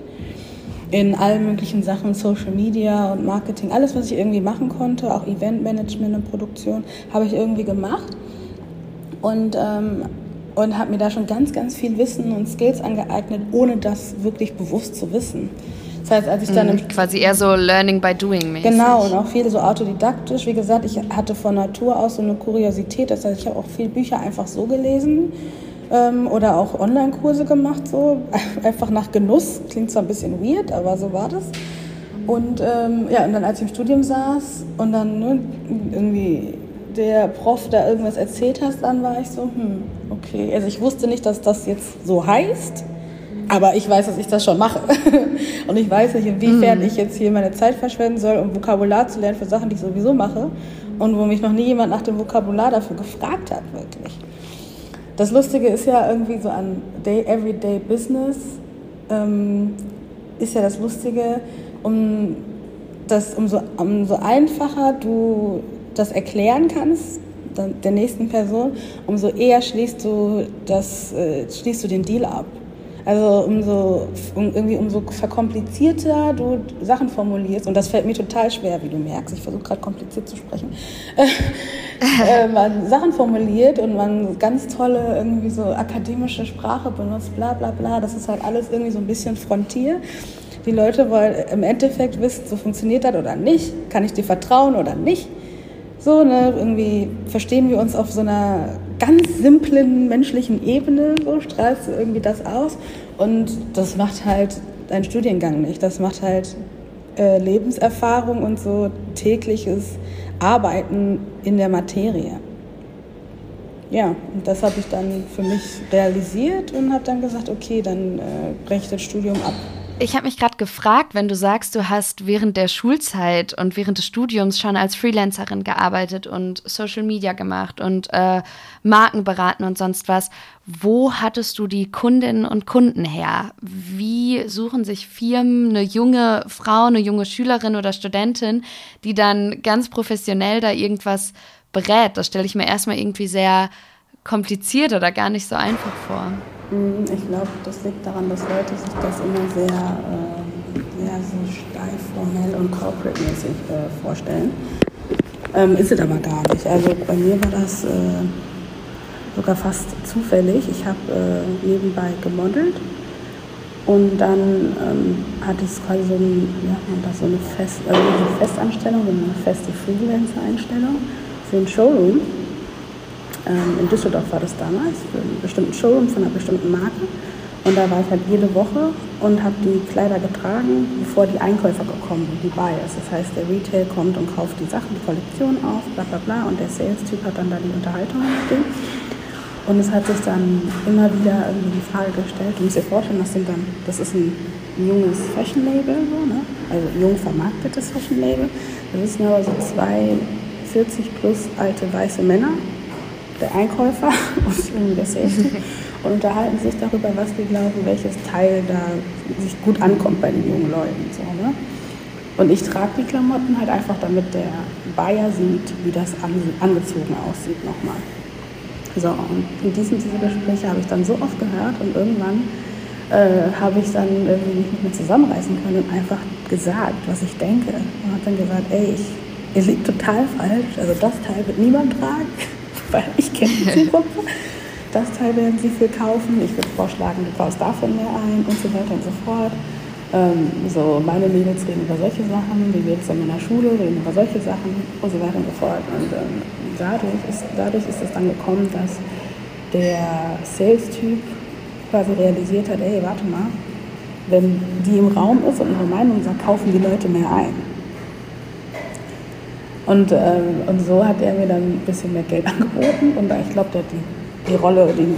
In 0.91 1.15
allen 1.15 1.45
möglichen 1.45 1.83
Sachen, 1.83 2.13
Social 2.13 2.51
Media 2.51 3.13
und 3.13 3.25
Marketing, 3.25 3.71
alles, 3.71 3.95
was 3.95 4.11
ich 4.11 4.17
irgendwie 4.17 4.41
machen 4.41 4.69
konnte, 4.69 5.13
auch 5.13 5.25
Eventmanagement 5.25 6.13
und 6.15 6.29
Produktion, 6.29 6.83
habe 7.13 7.25
ich 7.25 7.33
irgendwie 7.33 7.63
gemacht. 7.63 8.17
Und, 9.21 9.55
ähm, 9.55 10.03
und 10.55 10.77
habe 10.77 10.91
mir 10.91 10.97
da 10.97 11.09
schon 11.09 11.27
ganz, 11.27 11.53
ganz 11.53 11.75
viel 11.75 11.97
Wissen 11.97 12.33
und 12.33 12.47
Skills 12.47 12.81
angeeignet, 12.81 13.41
ohne 13.53 13.77
das 13.77 14.15
wirklich 14.21 14.53
bewusst 14.55 14.95
zu 14.95 15.13
wissen. 15.13 15.49
Das 16.01 16.11
heißt, 16.11 16.27
als 16.27 16.43
ich 16.43 16.51
dann 16.55 16.67
mhm, 16.67 16.87
quasi 16.87 17.19
eher 17.19 17.35
so 17.35 17.53
Learning 17.55 18.01
by 18.01 18.13
Doing 18.13 18.51
mäßig. 18.51 18.71
Genau 18.71 19.05
und 19.05 19.13
auch 19.13 19.27
viel 19.27 19.49
so 19.49 19.59
autodidaktisch. 19.59 20.45
Wie 20.45 20.53
gesagt, 20.53 20.85
ich 20.85 20.99
hatte 21.15 21.35
von 21.35 21.55
Natur 21.55 21.97
aus 21.97 22.15
so 22.15 22.21
eine 22.21 22.33
Kuriosität. 22.33 23.11
Das 23.11 23.23
heißt, 23.23 23.41
ich 23.41 23.47
habe 23.47 23.57
auch 23.57 23.65
viele 23.75 23.89
Bücher 23.89 24.19
einfach 24.19 24.47
so 24.47 24.65
gelesen 24.65 25.31
ähm, 25.91 26.27
oder 26.27 26.57
auch 26.57 26.79
Online-Kurse 26.79 27.45
gemacht 27.45 27.87
so 27.87 28.17
einfach 28.63 28.89
nach 28.89 29.11
Genuss. 29.11 29.61
Klingt 29.69 29.91
zwar 29.91 30.01
ein 30.01 30.07
bisschen 30.07 30.43
weird, 30.43 30.71
aber 30.71 30.97
so 30.97 31.13
war 31.13 31.29
das. 31.29 31.43
Und 32.27 32.61
ähm, 32.61 33.07
ja, 33.09 33.25
und 33.25 33.33
dann 33.33 33.43
als 33.43 33.59
ich 33.59 33.63
im 33.63 33.73
Studium 33.73 34.03
saß 34.03 34.63
und 34.77 34.91
dann 34.91 35.19
ne, 35.19 35.39
irgendwie 35.91 36.53
der 36.95 37.27
Prof 37.27 37.69
da 37.69 37.87
irgendwas 37.87 38.17
erzählt 38.17 38.61
hast, 38.61 38.83
dann 38.83 39.01
war 39.01 39.19
ich 39.19 39.29
so, 39.29 39.43
hm, 39.43 39.83
okay. 40.09 40.53
Also 40.53 40.67
ich 40.67 40.81
wusste 40.81 41.07
nicht, 41.07 41.25
dass 41.25 41.41
das 41.41 41.65
jetzt 41.65 42.05
so 42.05 42.25
heißt. 42.25 42.83
Aber 43.51 43.75
ich 43.75 43.89
weiß, 43.89 44.05
dass 44.05 44.17
ich 44.17 44.27
das 44.27 44.45
schon 44.45 44.57
mache. 44.57 44.79
und 45.67 45.75
ich 45.75 45.89
weiß 45.89 46.13
nicht, 46.13 46.25
inwiefern 46.25 46.79
mm. 46.79 46.83
ich 46.83 46.95
jetzt 46.95 47.17
hier 47.17 47.29
meine 47.31 47.51
Zeit 47.51 47.75
verschwenden 47.75 48.17
soll, 48.17 48.37
um 48.37 48.55
Vokabular 48.55 49.09
zu 49.09 49.19
lernen 49.19 49.37
für 49.37 49.45
Sachen, 49.45 49.67
die 49.67 49.75
ich 49.75 49.81
sowieso 49.81 50.13
mache. 50.13 50.49
Und 50.99 51.17
wo 51.17 51.25
mich 51.25 51.41
noch 51.41 51.51
nie 51.51 51.65
jemand 51.65 51.89
nach 51.89 52.01
dem 52.01 52.17
Vokabular 52.17 52.71
dafür 52.71 52.95
gefragt 52.95 53.51
hat, 53.51 53.63
wirklich. 53.73 54.17
Das 55.17 55.31
Lustige 55.31 55.67
ist 55.67 55.85
ja 55.85 56.09
irgendwie 56.09 56.39
so 56.41 56.47
an 56.47 56.81
Day, 57.05 57.25
Everyday 57.25 57.79
Business, 57.79 58.37
ähm, 59.09 59.73
ist 60.39 60.53
ja 60.53 60.61
das 60.61 60.79
Lustige, 60.79 61.41
um 61.83 62.37
das, 63.09 63.33
umso, 63.33 63.59
umso 63.75 64.15
einfacher 64.15 64.93
du 64.93 65.59
das 65.93 66.13
erklären 66.13 66.69
kannst, 66.69 67.19
der 67.83 67.91
nächsten 67.91 68.29
Person, 68.29 68.71
umso 69.07 69.27
eher 69.27 69.61
schließt 69.61 70.05
du, 70.05 70.45
das, 70.65 71.11
äh, 71.11 71.51
schließt 71.51 71.83
du 71.83 71.89
den 71.89 72.03
Deal 72.03 72.23
ab. 72.23 72.45
Also 73.05 73.45
umso, 73.45 74.07
um, 74.35 74.53
irgendwie 74.53 74.75
umso 74.75 75.01
verkomplizierter 75.01 76.33
du 76.33 76.59
Sachen 76.81 77.09
formulierst, 77.09 77.67
und 77.67 77.75
das 77.75 77.87
fällt 77.87 78.05
mir 78.05 78.13
total 78.13 78.51
schwer, 78.51 78.81
wie 78.83 78.89
du 78.89 78.97
merkst, 78.97 79.35
ich 79.35 79.41
versuche 79.41 79.63
gerade 79.63 79.81
kompliziert 79.81 80.29
zu 80.29 80.35
sprechen, 80.35 80.71
äh, 81.17 82.47
man 82.47 82.87
Sachen 82.87 83.11
formuliert 83.11 83.79
und 83.79 83.95
man 83.95 84.37
ganz 84.37 84.67
tolle 84.67 85.17
irgendwie 85.17 85.49
so 85.49 85.63
akademische 85.63 86.45
Sprache 86.45 86.91
benutzt, 86.91 87.35
bla 87.35 87.53
bla 87.53 87.71
bla, 87.71 87.99
das 87.99 88.13
ist 88.13 88.27
halt 88.27 88.43
alles 88.43 88.69
irgendwie 88.71 88.91
so 88.91 88.99
ein 88.99 89.07
bisschen 89.07 89.35
Frontier. 89.35 90.01
Die 90.65 90.71
Leute 90.71 91.09
wollen 91.09 91.33
im 91.51 91.63
Endeffekt 91.63 92.21
wissen, 92.21 92.43
so 92.47 92.55
funktioniert 92.55 93.03
das 93.03 93.15
oder 93.15 93.35
nicht, 93.35 93.89
kann 93.89 94.03
ich 94.03 94.13
dir 94.13 94.23
vertrauen 94.23 94.75
oder 94.75 94.93
nicht. 94.93 95.27
So, 96.03 96.23
ne, 96.23 96.51
irgendwie 96.57 97.09
verstehen 97.27 97.69
wir 97.69 97.77
uns 97.77 97.95
auf 97.95 98.11
so 98.11 98.21
einer 98.21 98.69
ganz 98.97 99.37
simplen 99.37 100.07
menschlichen 100.07 100.65
Ebene, 100.65 101.13
so 101.23 101.39
strahlst 101.41 101.87
du 101.87 101.91
irgendwie 101.91 102.19
das 102.19 102.43
aus. 102.43 102.75
Und 103.19 103.51
das 103.73 103.97
macht 103.97 104.25
halt 104.25 104.59
dein 104.87 105.03
Studiengang 105.03 105.61
nicht. 105.61 105.83
Das 105.83 105.99
macht 105.99 106.23
halt 106.23 106.55
äh, 107.17 107.37
Lebenserfahrung 107.37 108.41
und 108.41 108.59
so 108.59 108.89
tägliches 109.13 109.99
Arbeiten 110.39 111.19
in 111.43 111.57
der 111.57 111.69
Materie. 111.69 112.39
ja, 113.91 114.15
und 114.33 114.47
das 114.47 114.63
habe 114.63 114.75
ich 114.79 114.87
dann 114.89 115.25
für 115.35 115.43
mich 115.43 115.61
realisiert 115.91 116.71
und 116.73 116.91
habe 116.91 117.03
dann 117.03 117.21
gesagt, 117.21 117.47
okay, 117.47 117.83
dann 117.83 118.17
äh, 118.17 118.21
breche 118.65 118.85
ich 118.85 118.89
das 118.89 119.03
Studium 119.03 119.35
ab. 119.43 119.53
Ich 119.99 120.15
habe 120.15 120.25
mich 120.25 120.37
gerade 120.37 120.57
gefragt, 120.57 121.13
wenn 121.13 121.27
du 121.27 121.35
sagst, 121.35 121.75
du 121.75 121.87
hast 121.87 122.25
während 122.25 122.57
der 122.57 122.67
Schulzeit 122.67 123.55
und 123.57 123.77
während 123.77 123.99
des 123.99 124.05
Studiums 124.05 124.59
schon 124.59 124.75
als 124.75 124.95
Freelancerin 124.95 125.63
gearbeitet 125.63 126.25
und 126.25 126.63
Social 126.65 127.03
Media 127.03 127.33
gemacht 127.33 127.79
und 127.79 128.07
äh, 128.11 128.41
Marken 128.81 129.23
beraten 129.23 129.63
und 129.63 129.77
sonst 129.77 130.07
was. 130.07 130.31
Wo 130.65 131.13
hattest 131.13 131.59
du 131.59 131.67
die 131.67 131.91
Kundinnen 131.91 132.45
und 132.45 132.65
Kunden 132.65 133.05
her? 133.05 133.53
Wie 133.61 134.47
suchen 134.49 134.85
sich 134.85 135.07
Firmen 135.07 135.69
eine 135.69 135.81
junge 135.81 136.45
Frau, 136.47 136.85
eine 136.85 136.99
junge 136.99 137.25
Schülerin 137.25 137.75
oder 137.75 137.93
Studentin, 137.93 138.63
die 139.03 139.13
dann 139.13 139.61
ganz 139.61 139.89
professionell 139.89 140.61
da 140.61 140.71
irgendwas 140.71 141.33
berät? 141.71 142.17
Das 142.17 142.27
stelle 142.27 142.45
ich 142.45 142.55
mir 142.55 142.67
erstmal 142.67 142.97
irgendwie 142.97 143.27
sehr 143.27 143.69
kompliziert 144.23 144.93
oder 144.93 145.11
gar 145.11 145.29
nicht 145.29 145.47
so 145.47 145.55
einfach 145.55 145.93
vor. 146.07 146.31
Mhm, 146.71 147.03
ich 147.03 147.27
glaube, 147.27 147.49
das 147.65 147.83
liegt 147.83 148.05
daran, 148.05 148.29
dass 148.29 148.39
Leute 148.43 148.73
sich 148.79 148.93
das 149.01 149.19
immer 149.19 149.43
sehr, 149.53 149.77
äh, 150.07 151.03
sehr 151.03 151.19
so 151.19 151.51
steif, 151.51 151.99
formell 152.15 152.55
und 152.55 152.71
corporate-mäßig 152.71 153.51
äh, 153.67 154.01
vorstellen. 154.01 154.51
Ähm, 155.53 155.75
ist 155.75 155.91
es 155.91 155.99
aber 155.99 156.15
gar 156.15 156.41
nicht. 156.53 156.65
Also 156.65 156.95
bei 157.05 157.13
mir 157.13 157.33
war 157.43 157.51
das 157.59 157.83
äh, 157.83 158.23
sogar 159.35 159.57
fast 159.57 159.89
zufällig. 160.07 160.63
Ich 160.71 160.85
habe 160.85 160.97
äh, 161.11 161.67
nebenbei 161.67 162.11
gemodelt 162.21 162.75
und 163.85 164.17
dann 164.17 164.39
ähm, 164.39 165.25
hatte 165.45 165.65
ich 165.65 165.85
quasi 165.85 166.03
so, 166.07 166.13
ein, 166.13 166.47
ja, 166.67 166.77
das 167.05 167.19
so 167.19 167.25
eine, 167.25 167.37
Fest, 167.57 167.81
also 167.85 167.99
eine 167.99 168.37
Festanstellung, 168.39 169.01
so 169.03 169.11
eine 169.11 169.35
feste 169.43 169.73
Freelancer-Einstellung 169.73 170.95
für 171.49 171.57
ein 171.57 171.67
Showroom 171.67 172.21
ähm, 173.47 173.79
in 173.79 173.89
Düsseldorf 173.89 174.31
war 174.31 174.39
das 174.39 174.55
damals, 174.57 174.97
für 175.11 175.19
einen 175.19 175.39
bestimmten 175.41 175.73
Showroom 175.73 176.07
von 176.09 176.23
einer 176.23 176.33
bestimmten 176.33 176.71
Marke. 176.71 177.07
Und 177.63 177.77
da 177.77 177.89
war 177.91 178.01
ich 178.01 178.09
halt 178.09 178.21
jede 178.27 178.49
Woche 178.55 178.89
und 179.19 179.43
habe 179.43 179.53
die 179.61 179.79
Kleider 179.91 180.17
getragen, 180.17 180.87
bevor 180.99 181.27
die 181.27 181.39
Einkäufer 181.39 181.85
gekommen 181.85 182.25
sind, 182.25 182.41
die 182.43 182.55
Buyers. 182.57 182.97
Das 182.97 183.05
heißt, 183.11 183.37
der 183.37 183.47
Retail 183.47 183.85
kommt 183.93 184.17
und 184.17 184.35
kauft 184.35 184.59
die 184.59 184.65
Sachen, 184.65 184.89
die 184.89 185.05
Kollektion 185.05 185.57
auf, 185.61 185.85
bla 185.93 186.03
bla 186.09 186.17
bla, 186.25 186.49
und 186.49 186.59
der 186.59 186.69
Sales-Typ 186.69 187.23
hat 187.23 187.37
dann 187.37 187.51
da 187.51 187.57
die 187.61 187.69
Unterhaltung 187.69 188.17
mit 188.17 188.49
dem. 188.49 188.65
Und 189.67 189.79
es 189.79 189.91
hat 189.91 190.07
sich 190.07 190.17
dann 190.25 190.61
immer 190.87 191.05
wieder 191.05 191.53
irgendwie 191.53 191.77
die 191.77 191.85
Frage 191.85 192.09
gestellt, 192.17 192.57
du 192.57 192.63
musst 192.63 192.77
dir 192.77 192.81
vorstellen, 192.81 193.19
das 193.19 193.31
sind 193.31 193.47
dann, 193.47 193.61
das 193.85 193.99
ist 193.99 194.15
ein 194.15 194.33
junges 194.81 195.19
Fashion-Label, 195.35 196.01
so, 196.09 196.25
ne? 196.25 196.41
also 196.71 196.87
jung 196.99 197.15
vermarktetes 197.15 197.91
Fashion-Label. 197.91 198.49
Das 198.89 199.13
sind 199.13 199.27
aber 199.27 199.43
so 199.43 199.51
zwei 199.61 200.17
40 200.73 201.13
plus 201.21 201.45
alte 201.59 201.85
weiße 201.93 202.23
Männer, 202.23 202.49
der 203.41 203.53
Einkäufer 203.53 204.09
und 204.45 204.95
der 204.95 205.05
Sales 205.05 205.37
und 206.03 206.11
unterhalten 206.13 206.57
sich 206.59 206.73
darüber, 206.79 207.09
was 207.15 207.27
die 207.37 207.45
glauben, 207.45 207.85
welches 207.85 208.15
Teil 208.29 208.63
da 208.67 208.81
sich 209.41 209.59
gut 209.63 209.81
ankommt 209.81 210.21
bei 210.21 210.31
den 210.31 210.47
jungen 210.47 210.71
Leuten. 210.71 211.05
So, 211.11 211.23
ne? 211.23 211.53
Und 212.37 212.49
ich 212.49 212.63
trage 212.63 212.89
die 212.97 213.03
Klamotten 213.03 213.57
halt 213.59 213.69
einfach, 213.69 213.95
damit 213.99 214.33
der 214.33 214.49
Buyer 214.95 215.29
sieht, 215.31 215.73
wie 215.83 215.91
das 215.91 216.13
angezogen 216.23 217.15
aussieht 217.29 217.63
nochmal. 217.65 218.01
So, 218.95 219.09
und 219.09 219.45
in 219.63 219.73
diesen 219.73 219.97
diese 219.99 220.17
Gespräche 220.17 220.69
habe 220.69 220.79
ich 220.79 220.87
dann 220.87 221.05
so 221.05 221.13
oft 221.13 221.37
gehört 221.39 221.79
und 221.79 221.95
irgendwann 221.95 222.43
äh, 223.09 223.51
habe 223.59 223.79
ich 223.79 223.91
dann 223.91 224.07
irgendwie 224.27 224.59
nicht 224.59 224.83
mehr 224.83 224.91
zusammenreißen 224.91 225.57
können 225.63 225.83
und 225.83 225.93
einfach 225.93 226.17
gesagt, 226.49 226.95
was 227.07 227.21
ich 227.21 227.37
denke. 227.37 227.71
Und 227.71 228.11
habe 228.11 228.21
dann 228.25 228.37
gesagt, 228.37 228.65
ey, 228.71 228.95
ich, 228.95 229.05
ihr 229.55 229.61
liegt 229.61 229.85
total 229.85 230.25
falsch, 230.37 230.77
also 230.77 230.93
das 230.99 231.13
Teil 231.25 231.45
wird 231.45 231.59
niemand 231.59 231.93
tragen 231.99 232.27
weil 232.91 233.03
ich 233.17 233.33
kenne 233.33 233.51
die 233.51 233.71
Zielgruppe. 233.71 234.21
Das 234.91 235.09
Teil 235.17 235.35
werden 235.37 235.57
sie 235.57 235.69
viel 235.69 235.87
kaufen. 235.87 236.41
Ich 236.43 236.51
würde 236.51 236.67
vorschlagen, 236.75 237.25
du 237.25 237.37
baust 237.37 237.59
davon 237.59 237.95
mehr 237.95 238.09
ein 238.09 238.43
und 238.45 238.57
so 238.59 238.67
weiter 238.73 238.91
und 238.91 239.03
so 239.03 239.11
fort. 239.25 239.51
Ähm, 240.13 240.51
so, 240.67 241.01
meine 241.05 241.27
Mädels 241.27 241.65
reden 241.65 241.87
über 241.87 241.95
solche 241.95 242.23
Sachen, 242.27 242.73
die 242.75 242.79
Mädels 242.79 243.07
in 243.07 243.25
meiner 243.25 243.39
Schule 243.39 243.71
reden 243.71 244.01
über 244.03 244.11
solche 244.11 244.41
Sachen 244.41 244.75
und 245.01 245.09
so 245.09 245.17
weiter 245.21 245.37
und 245.37 245.45
so 245.45 245.55
fort. 245.57 245.79
Und 245.95 246.11
ähm, 246.11 246.41
dadurch, 246.77 247.23
ist, 247.29 247.43
dadurch 247.55 247.87
ist 247.87 248.03
es 248.03 248.11
dann 248.13 248.27
gekommen, 248.27 248.67
dass 248.73 248.99
der 249.71 250.37
Sales-Typ 250.43 251.23
quasi 251.89 252.11
realisiert 252.11 252.67
hat, 252.67 252.81
ey, 252.81 253.01
warte 253.01 253.23
mal, 253.23 253.47
wenn 254.27 254.59
die 254.85 254.97
im 254.97 255.07
Raum 255.07 255.39
ist 255.49 255.61
und 255.61 255.71
ihre 255.71 255.87
Meinung 255.87 256.21
sagt, 256.23 256.43
kaufen 256.43 256.71
die 256.73 256.79
Leute 256.79 257.07
mehr 257.07 257.31
ein. 257.31 257.70
Und, 259.91 260.09
ähm, 260.13 260.61
und 260.67 260.79
so 260.79 261.05
hat 261.05 261.21
er 261.21 261.33
mir 261.33 261.47
dann 261.47 261.63
ein 261.63 261.81
bisschen 261.85 262.13
mehr 262.13 262.23
Geld 262.23 262.47
angeboten 262.47 263.11
und 263.17 263.29
ich 263.29 263.49
glaube, 263.51 263.71
der 263.73 263.81
hat 263.81 263.91
die, 263.91 264.49
die 264.49 264.55
Rolle, 264.55 264.85
den, 264.87 265.17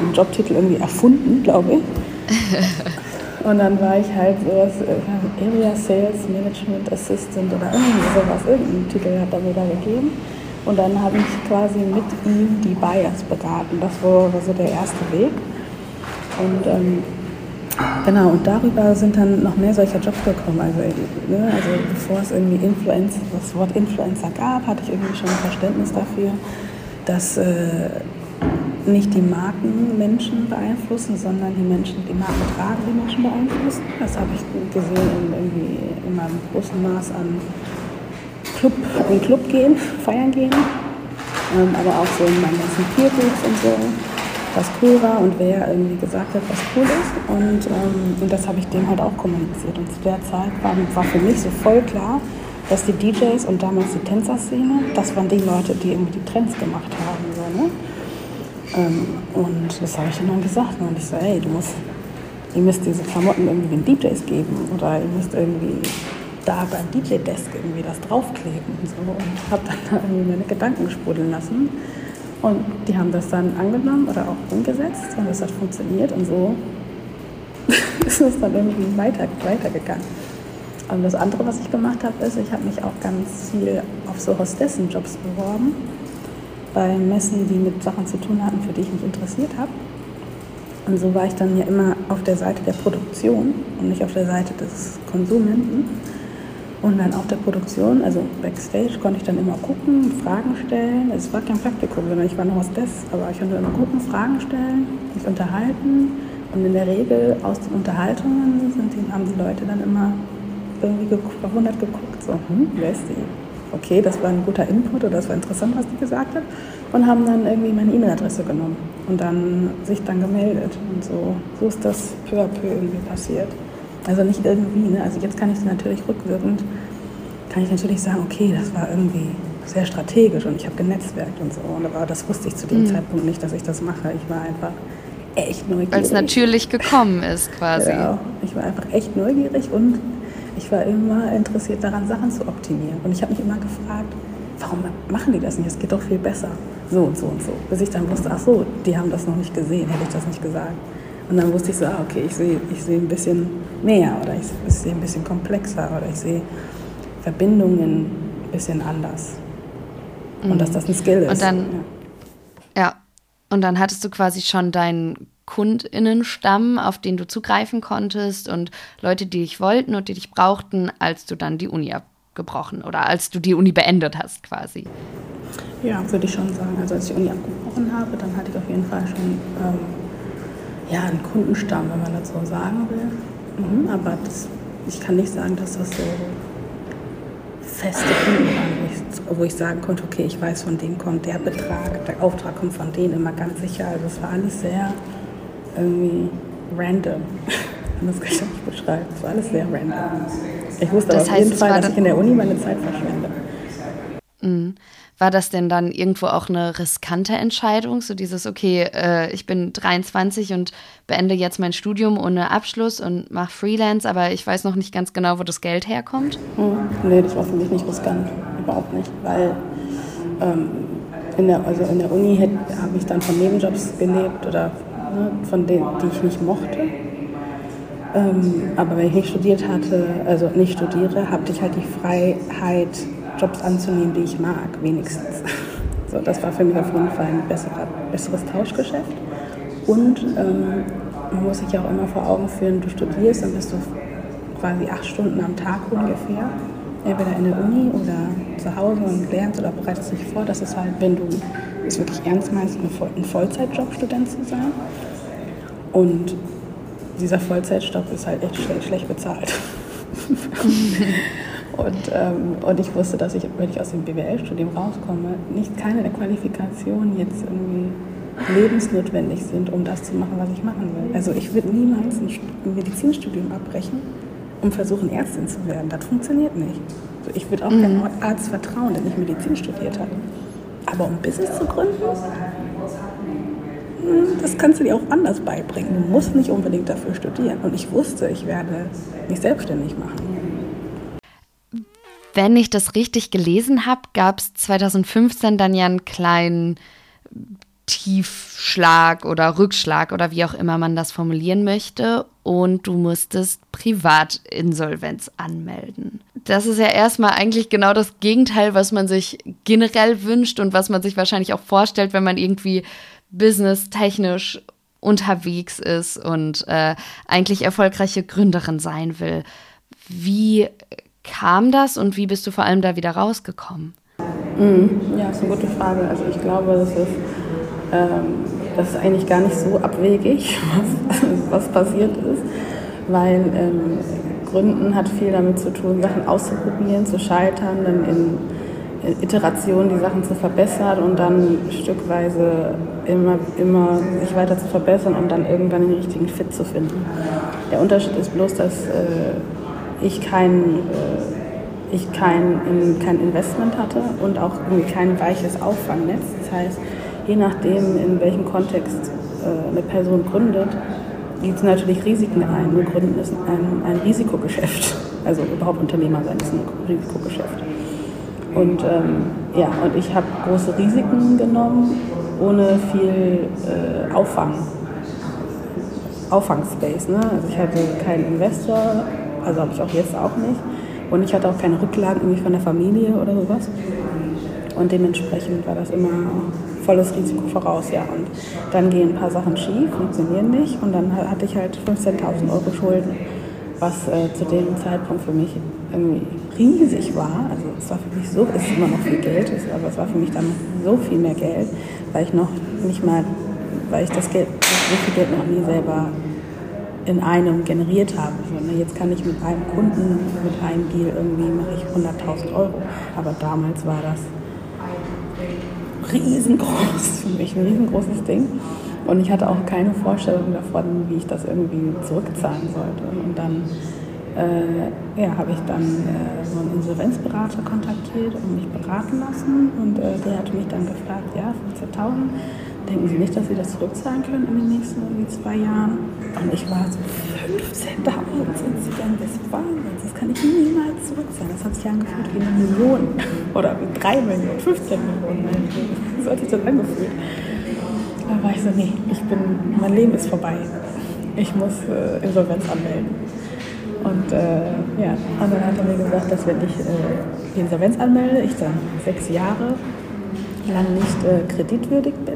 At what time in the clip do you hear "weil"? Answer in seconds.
135.92-136.02, 219.22-219.54, 333.08-333.40, 402.12-402.24, 403.90-404.04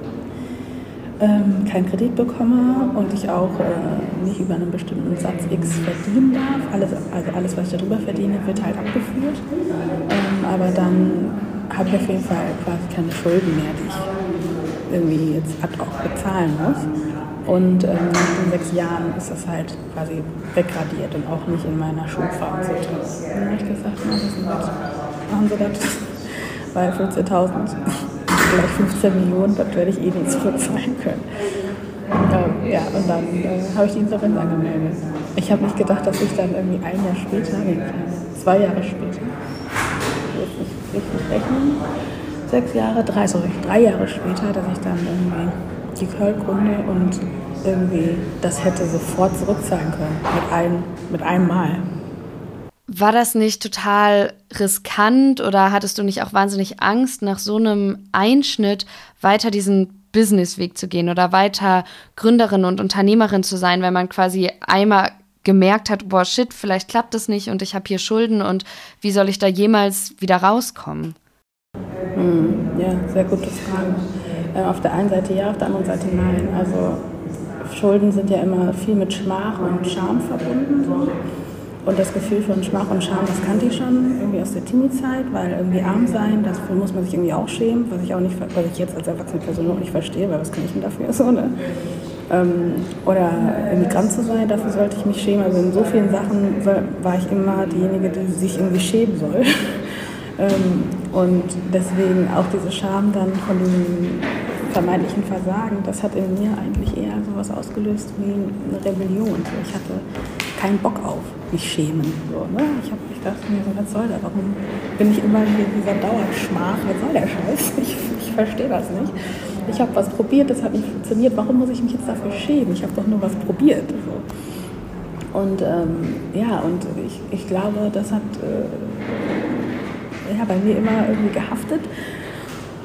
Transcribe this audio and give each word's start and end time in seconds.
ähm, 1.21 1.65
keinen 1.71 1.89
Kredit 1.89 2.15
bekomme 2.15 2.91
und 2.95 3.13
ich 3.13 3.29
auch 3.29 3.51
äh, 3.59 4.25
nicht 4.27 4.41
über 4.41 4.55
einen 4.55 4.71
bestimmten 4.71 5.17
Satz 5.17 5.45
X 5.51 5.75
verdienen 5.79 6.35
darf. 6.35 6.73
Alles, 6.73 6.91
also 7.13 7.31
alles, 7.35 7.57
was 7.57 7.73
ich 7.73 7.79
darüber 7.79 7.99
verdiene, 7.99 8.35
wird 8.47 8.63
halt 8.63 8.77
abgeführt. 8.77 9.37
Ähm, 9.51 10.45
aber 10.45 10.71
dann 10.71 11.31
habe 11.77 11.89
ich 11.89 11.95
auf 11.97 12.09
jeden 12.09 12.25
Fall 12.25 12.47
quasi 12.65 12.95
keine 12.95 13.13
Schulden 13.13 13.57
mehr, 13.57 13.73
die 13.79 13.89
ich 13.89 14.95
irgendwie 14.95 15.35
jetzt 15.35 15.57
ad 15.63 15.73
hoc 15.79 16.03
bezahlen 16.03 16.53
muss. 16.63 16.87
Und 17.47 17.83
ähm, 17.85 18.13
nach 18.13 18.43
den 18.43 18.51
sechs 18.51 18.73
Jahren 18.73 19.15
ist 19.17 19.31
das 19.31 19.47
halt 19.47 19.75
quasi 19.95 20.23
wegradiert 20.55 21.15
und 21.15 21.27
auch 21.27 21.47
nicht 21.49 21.65
in 21.65 21.79
meiner 21.79 22.07
Schulphase. 22.07 22.73
Dann 22.73 23.45
habe 23.45 23.55
ich 23.57 23.69
gesagt, 23.69 23.99
na, 24.07 24.13
das 24.13 24.71
machen 25.33 25.49
Sie 25.49 25.57
das, 25.57 25.97
weil 26.75 26.91
15.000 26.91 27.51
vielleicht 28.49 28.75
15 28.75 29.21
Millionen, 29.21 29.57
das 29.57 29.75
werde 29.75 29.91
ich 29.91 30.01
eh 30.01 30.11
nicht 30.11 30.31
zurückzahlen 30.31 30.97
können. 31.03 31.23
Ähm, 32.11 32.71
ja, 32.71 32.81
und 32.95 33.09
dann 33.09 33.25
äh, 33.25 33.61
habe 33.77 33.87
ich 33.87 33.93
die 33.93 33.99
Insolvenz 33.99 34.39
angemeldet. 34.39 34.97
Ich 35.37 35.53
habe 35.53 35.63
nicht 35.65 35.77
gedacht, 35.77 36.07
dass 36.07 36.21
ich 36.21 36.35
dann 36.37 36.55
irgendwie 36.55 36.85
ein 36.85 37.05
Jahr 37.05 37.15
später, 37.15 37.59
zwei 38.43 38.59
Jahre 38.61 38.83
später, 38.83 39.21
richtig, 40.41 40.69
richtig 40.95 41.31
rechnen, 41.31 41.77
sechs 42.51 42.75
Jahre, 42.75 43.05
drei, 43.05 43.27
sorry, 43.27 43.51
drei 43.67 43.81
Jahre 43.81 44.09
später, 44.09 44.53
dass 44.53 44.65
ich 44.73 44.79
dann 44.83 44.99
irgendwie 44.99 45.51
die 46.01 46.07
gründe 46.07 46.79
und 46.89 47.11
irgendwie 47.65 48.17
das 48.41 48.65
hätte 48.65 48.87
sofort 48.87 49.37
zurückzahlen 49.39 49.91
können, 49.91 50.21
mit 50.35 50.53
einem, 50.53 50.85
mit 51.11 51.23
einem 51.23 51.47
Mal. 51.47 51.77
War 52.91 53.13
das 53.13 53.35
nicht 53.35 53.63
total 53.63 54.33
riskant 54.59 55.43
oder 55.43 55.73
hattest 55.73 55.99
du 55.99 56.03
nicht 56.03 56.23
auch 56.23 56.33
wahnsinnig 56.33 56.81
Angst, 56.81 57.21
nach 57.21 57.39
so 57.39 57.57
einem 57.57 58.09
Einschnitt 58.13 58.87
weiter 59.21 59.51
diesen 59.51 60.03
Businessweg 60.13 60.79
zu 60.79 60.89
gehen 60.89 61.11
oder 61.11 61.31
weiter 61.31 61.85
Gründerin 62.17 62.65
und 62.65 62.81
Unternehmerin 62.81 63.43
zu 63.43 63.59
sein, 63.59 63.83
wenn 63.83 63.93
man 63.93 64.09
quasi 64.09 64.51
einmal 64.67 65.11
gemerkt 65.45 65.91
hat, 65.91 66.09
boah, 66.09 66.25
shit, 66.25 66.55
vielleicht 66.55 66.89
klappt 66.89 67.13
das 67.13 67.29
nicht 67.29 67.51
und 67.51 67.61
ich 67.61 67.75
habe 67.75 67.85
hier 67.87 67.99
Schulden 67.99 68.41
und 68.41 68.65
wie 69.03 69.13
soll 69.13 69.29
ich 69.29 69.39
da 69.39 69.47
jemals 69.47 70.15
wieder 70.19 70.37
rauskommen? 70.37 71.15
Hm, 72.15 72.71
ja, 72.79 72.95
sehr 73.13 73.25
gute 73.25 73.49
Frage. 73.49 73.95
Äh, 74.55 74.63
auf 74.63 74.81
der 74.81 74.95
einen 74.95 75.11
Seite 75.11 75.35
ja, 75.35 75.51
auf 75.51 75.59
der 75.59 75.67
anderen 75.67 75.87
Seite 75.87 76.07
nein. 76.07 76.49
Also 76.57 76.97
Schulden 77.75 78.11
sind 78.11 78.31
ja 78.31 78.39
immer 78.39 78.73
viel 78.73 78.95
mit 78.95 79.13
Schmach 79.13 79.59
und 79.59 79.87
Scham 79.87 80.21
verbunden. 80.21 80.85
So. 80.85 81.09
Und 81.89 81.99
das 81.99 82.13
Gefühl 82.13 82.43
von 82.43 82.63
Schmach 82.63 82.91
und 82.91 83.03
Scham, 83.03 83.21
das 83.27 83.41
kannte 83.47 83.65
ich 83.65 83.79
schon 83.79 84.21
irgendwie 84.21 84.43
aus 84.43 84.53
der 84.53 84.63
Teenie-Zeit, 84.63 85.25
weil 85.33 85.53
irgendwie 85.53 85.81
arm 85.81 86.07
sein, 86.07 86.45
dafür 86.45 86.77
muss 86.77 86.93
man 86.93 87.03
sich 87.03 87.15
irgendwie 87.15 87.33
auch 87.33 87.49
schämen, 87.49 87.87
was 87.89 88.03
ich 88.03 88.15
auch 88.15 88.21
nicht, 88.21 88.39
was 88.39 88.65
ich 88.71 88.79
jetzt 88.79 88.95
als 88.95 89.09
erwachsene 89.09 89.41
Person 89.41 89.71
auch 89.71 89.79
nicht 89.79 89.91
verstehe, 89.91 90.29
weil 90.29 90.39
was 90.39 90.53
kann 90.53 90.65
ich 90.67 90.73
denn 90.75 90.83
dafür 90.83 91.11
so, 91.15 91.31
ne? 91.31 91.49
Ähm, 92.31 92.75
oder 93.07 93.31
Immigrant 93.73 94.13
zu 94.13 94.23
sein, 94.23 94.47
dafür 94.47 94.71
sollte 94.71 94.99
ich 94.99 95.07
mich 95.07 95.23
schämen. 95.23 95.47
Also 95.47 95.61
in 95.61 95.73
so 95.73 95.83
vielen 95.83 96.11
Sachen 96.11 96.57
war 97.03 97.17
ich 97.17 97.33
immer 97.33 97.65
diejenige, 97.65 98.11
die 98.11 98.33
sich 98.33 98.59
irgendwie 98.59 98.81
schämen 98.81 99.19
soll. 99.19 99.43
ähm, 100.39 100.83
und 101.15 101.45
deswegen 101.73 102.29
auch 102.37 102.45
diese 102.53 102.71
Scham 102.71 103.15
dann 103.15 103.33
von 103.33 103.59
diesem 103.59 104.21
vermeintlichen 104.75 105.25
Versagen, 105.25 105.79
das 105.87 106.03
hat 106.03 106.15
in 106.15 106.35
mir 106.35 106.51
eigentlich 106.51 106.95
eher 106.99 107.15
sowas 107.25 107.51
ausgelöst 107.51 108.13
wie 108.19 108.35
eine 108.35 108.85
Rebellion. 108.85 109.43
Ich 109.67 109.75
hatte 109.75 109.95
keinen 110.61 110.77
Bock 110.77 111.03
auf 111.03 111.38
mich 111.53 111.73
schämen. 111.73 112.13
So, 112.33 112.47
ne? 112.57 112.65
ich, 112.83 112.91
hab, 112.91 112.99
ich 113.11 113.21
dachte 113.23 113.51
mir 113.51 113.61
so, 113.65 113.71
was 113.77 113.93
soll 113.93 114.09
das? 114.09 114.19
Warum 114.23 114.55
bin 114.99 115.11
ich 115.13 115.23
immer 115.23 115.41
hier 115.41 115.65
in 115.67 115.75
dieser 115.81 115.95
Dauerschmach? 115.95 116.79
Was 116.87 117.01
soll 117.01 117.13
der 117.13 117.27
Scheiß? 117.27 117.73
Ich, 117.83 117.97
ich 118.21 118.33
verstehe 118.33 118.69
das 118.69 118.91
nicht. 118.91 119.13
Ich 119.71 119.81
habe 119.81 119.95
was 119.95 120.09
probiert, 120.09 120.49
das 120.51 120.63
hat 120.63 120.73
nicht 120.73 120.87
funktioniert. 120.87 121.37
Warum 121.37 121.59
muss 121.59 121.71
ich 121.71 121.83
mich 121.83 121.93
jetzt 121.93 122.09
dafür 122.09 122.31
schämen? 122.33 122.73
Ich 122.73 122.83
habe 122.83 122.93
doch 122.95 123.07
nur 123.07 123.21
was 123.21 123.35
probiert. 123.35 123.85
So. 123.91 125.39
Und 125.39 125.61
ähm, 125.63 126.17
ja, 126.35 126.61
und 126.61 126.87
ich, 127.07 127.21
ich 127.31 127.47
glaube, 127.47 127.91
das 127.93 128.11
hat 128.13 128.23
äh, 128.43 128.65
ja, 130.37 130.45
bei 130.47 130.57
mir 130.57 130.79
immer 130.79 131.09
irgendwie 131.09 131.35
gehaftet. 131.35 131.81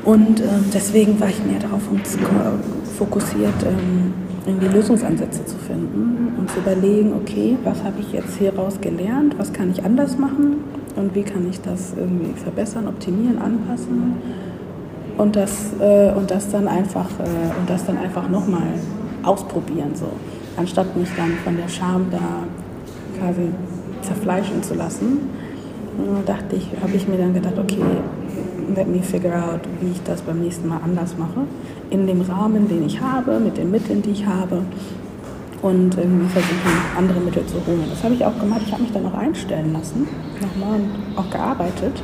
Und 0.04 0.42
ähm, 0.42 0.66
deswegen 0.74 1.20
war 1.20 1.30
ich 1.30 1.44
mehr 1.46 1.60
darauf 1.60 1.82
fokussiert, 2.98 3.64
ähm, 3.66 4.14
irgendwie 4.46 4.68
Lösungsansätze 4.68 5.46
zu 5.46 5.58
finden 5.58 6.34
und 6.38 6.50
zu 6.50 6.60
überlegen, 6.60 7.14
okay, 7.14 7.58
was 7.64 7.84
habe 7.84 8.00
ich 8.00 8.12
jetzt 8.12 8.36
hieraus 8.38 8.80
gelernt, 8.82 9.36
was 9.38 9.54
kann 9.54 9.72
ich 9.72 9.84
anders 9.84 10.18
machen? 10.18 10.64
Und 10.96 11.16
wie 11.16 11.24
kann 11.24 11.50
ich 11.50 11.60
das 11.62 11.94
irgendwie 11.98 12.34
verbessern, 12.40 12.88
optimieren, 12.88 13.40
anpassen? 13.40 14.16
Und 15.18 15.36
das, 15.36 15.72
äh, 15.80 16.12
und 16.12 16.30
das 16.30 16.50
dann 16.50 16.68
einfach 16.68 17.10
äh, 17.20 17.98
einfach 18.04 18.30
nochmal 18.30 18.68
ausprobieren 19.24 19.92
so. 19.96 20.08
Anstatt 20.58 20.96
mich 20.98 21.10
dann 21.16 21.32
von 21.44 21.56
der 21.56 21.68
Scham 21.68 22.08
da 22.12 22.20
quasi 23.20 23.50
zerfleischen 24.02 24.62
zu 24.62 24.76
lassen 24.76 25.30
äh, 25.98 26.26
dachte 26.26 26.56
ich 26.56 26.68
habe 26.82 26.96
ich 26.96 27.08
mir 27.08 27.18
dann 27.18 27.34
gedacht 27.34 27.58
okay 27.58 27.82
let 28.76 28.88
me 28.88 29.02
figure 29.02 29.36
out, 29.36 29.62
wie 29.82 29.92
ich 29.92 30.02
das 30.04 30.22
beim 30.22 30.42
nächsten 30.42 30.68
Mal 30.68 30.80
anders 30.84 31.18
mache. 31.18 31.46
In 31.90 32.08
dem 32.08 32.22
Rahmen, 32.22 32.68
den 32.68 32.86
ich 32.86 33.00
habe, 33.02 33.40
mit 33.40 33.58
den 33.58 33.72
Mitteln, 33.72 34.02
die 34.02 34.12
ich 34.12 34.26
habe. 34.26 34.64
Und 35.62 35.98
irgendwie 35.98 36.28
versuchen, 36.28 36.72
andere 36.98 37.22
Mittel 37.22 37.46
zu 37.46 37.56
holen. 37.66 37.86
Das 37.90 38.04
habe 38.04 38.14
ich 38.16 38.26
auch 38.26 38.38
gemacht. 38.38 38.62
Ich 38.66 38.74
habe 38.74 38.84
mich 38.84 38.92
dann 38.92 39.06
auch 39.06 39.14
einstellen 39.14 39.72
lassen, 39.72 40.08
nochmal 40.42 40.80
und 40.80 41.18
auch 41.18 41.30
gearbeitet. 41.30 42.04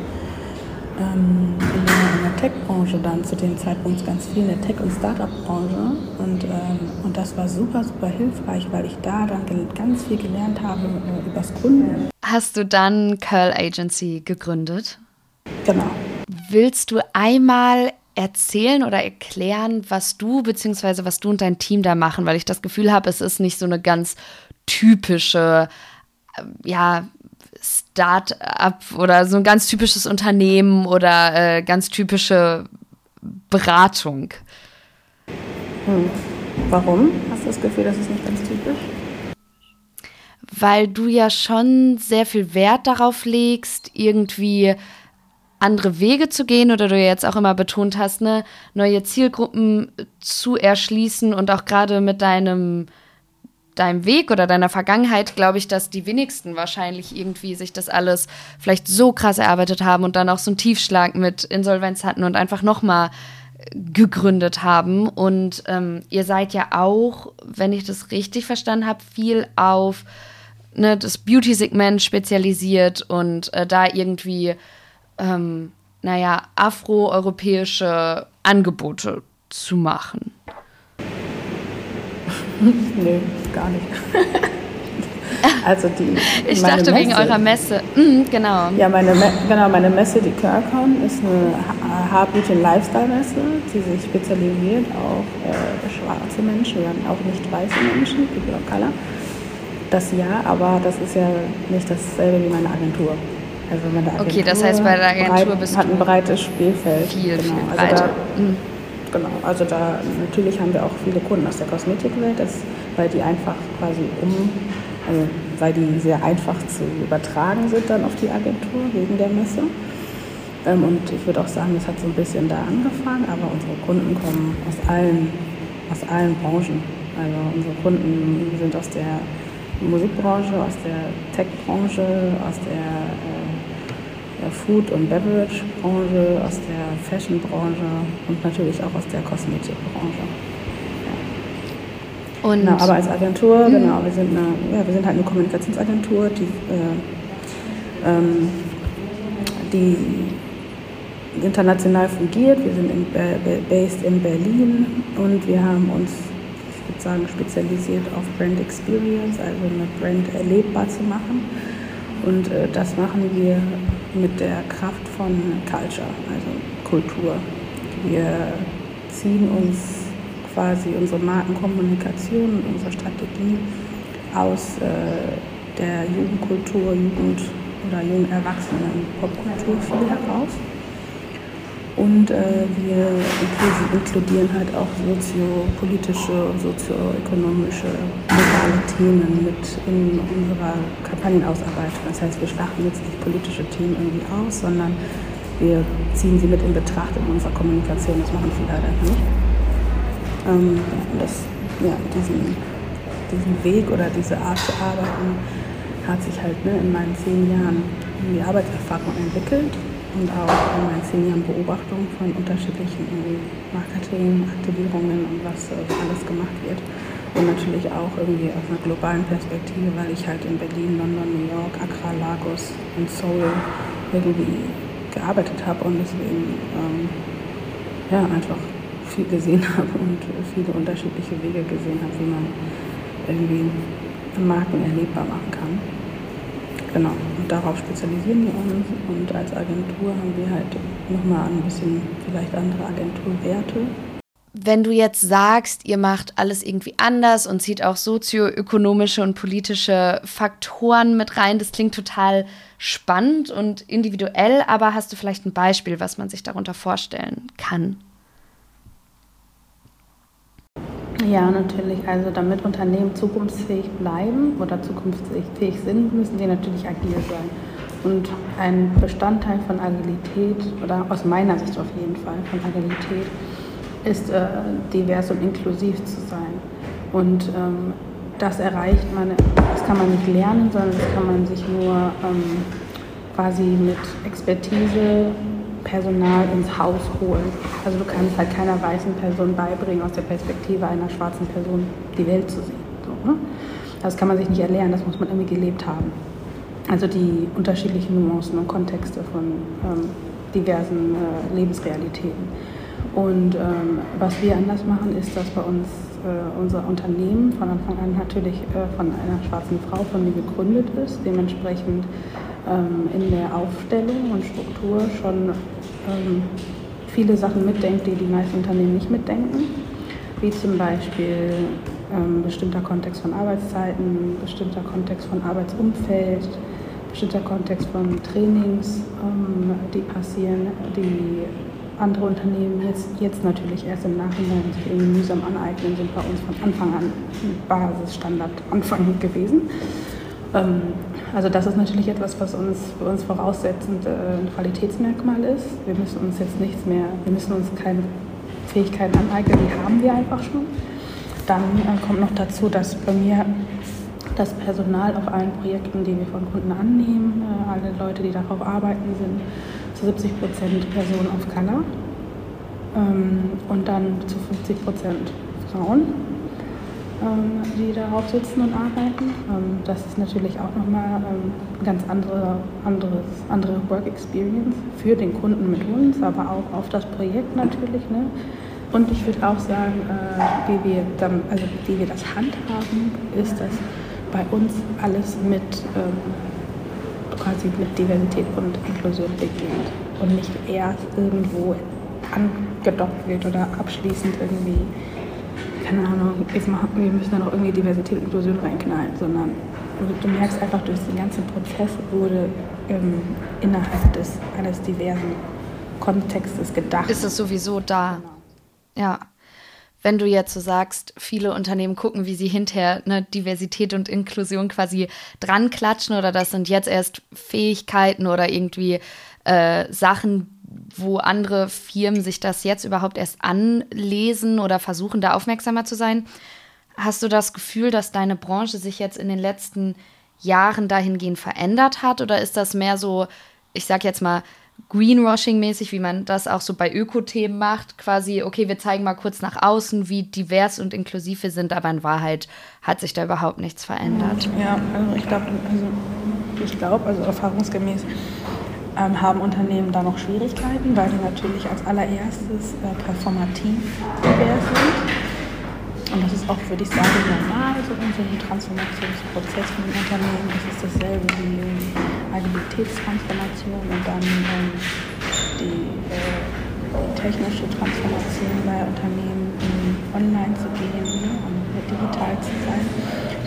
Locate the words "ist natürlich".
341.68-342.08, 370.06-370.58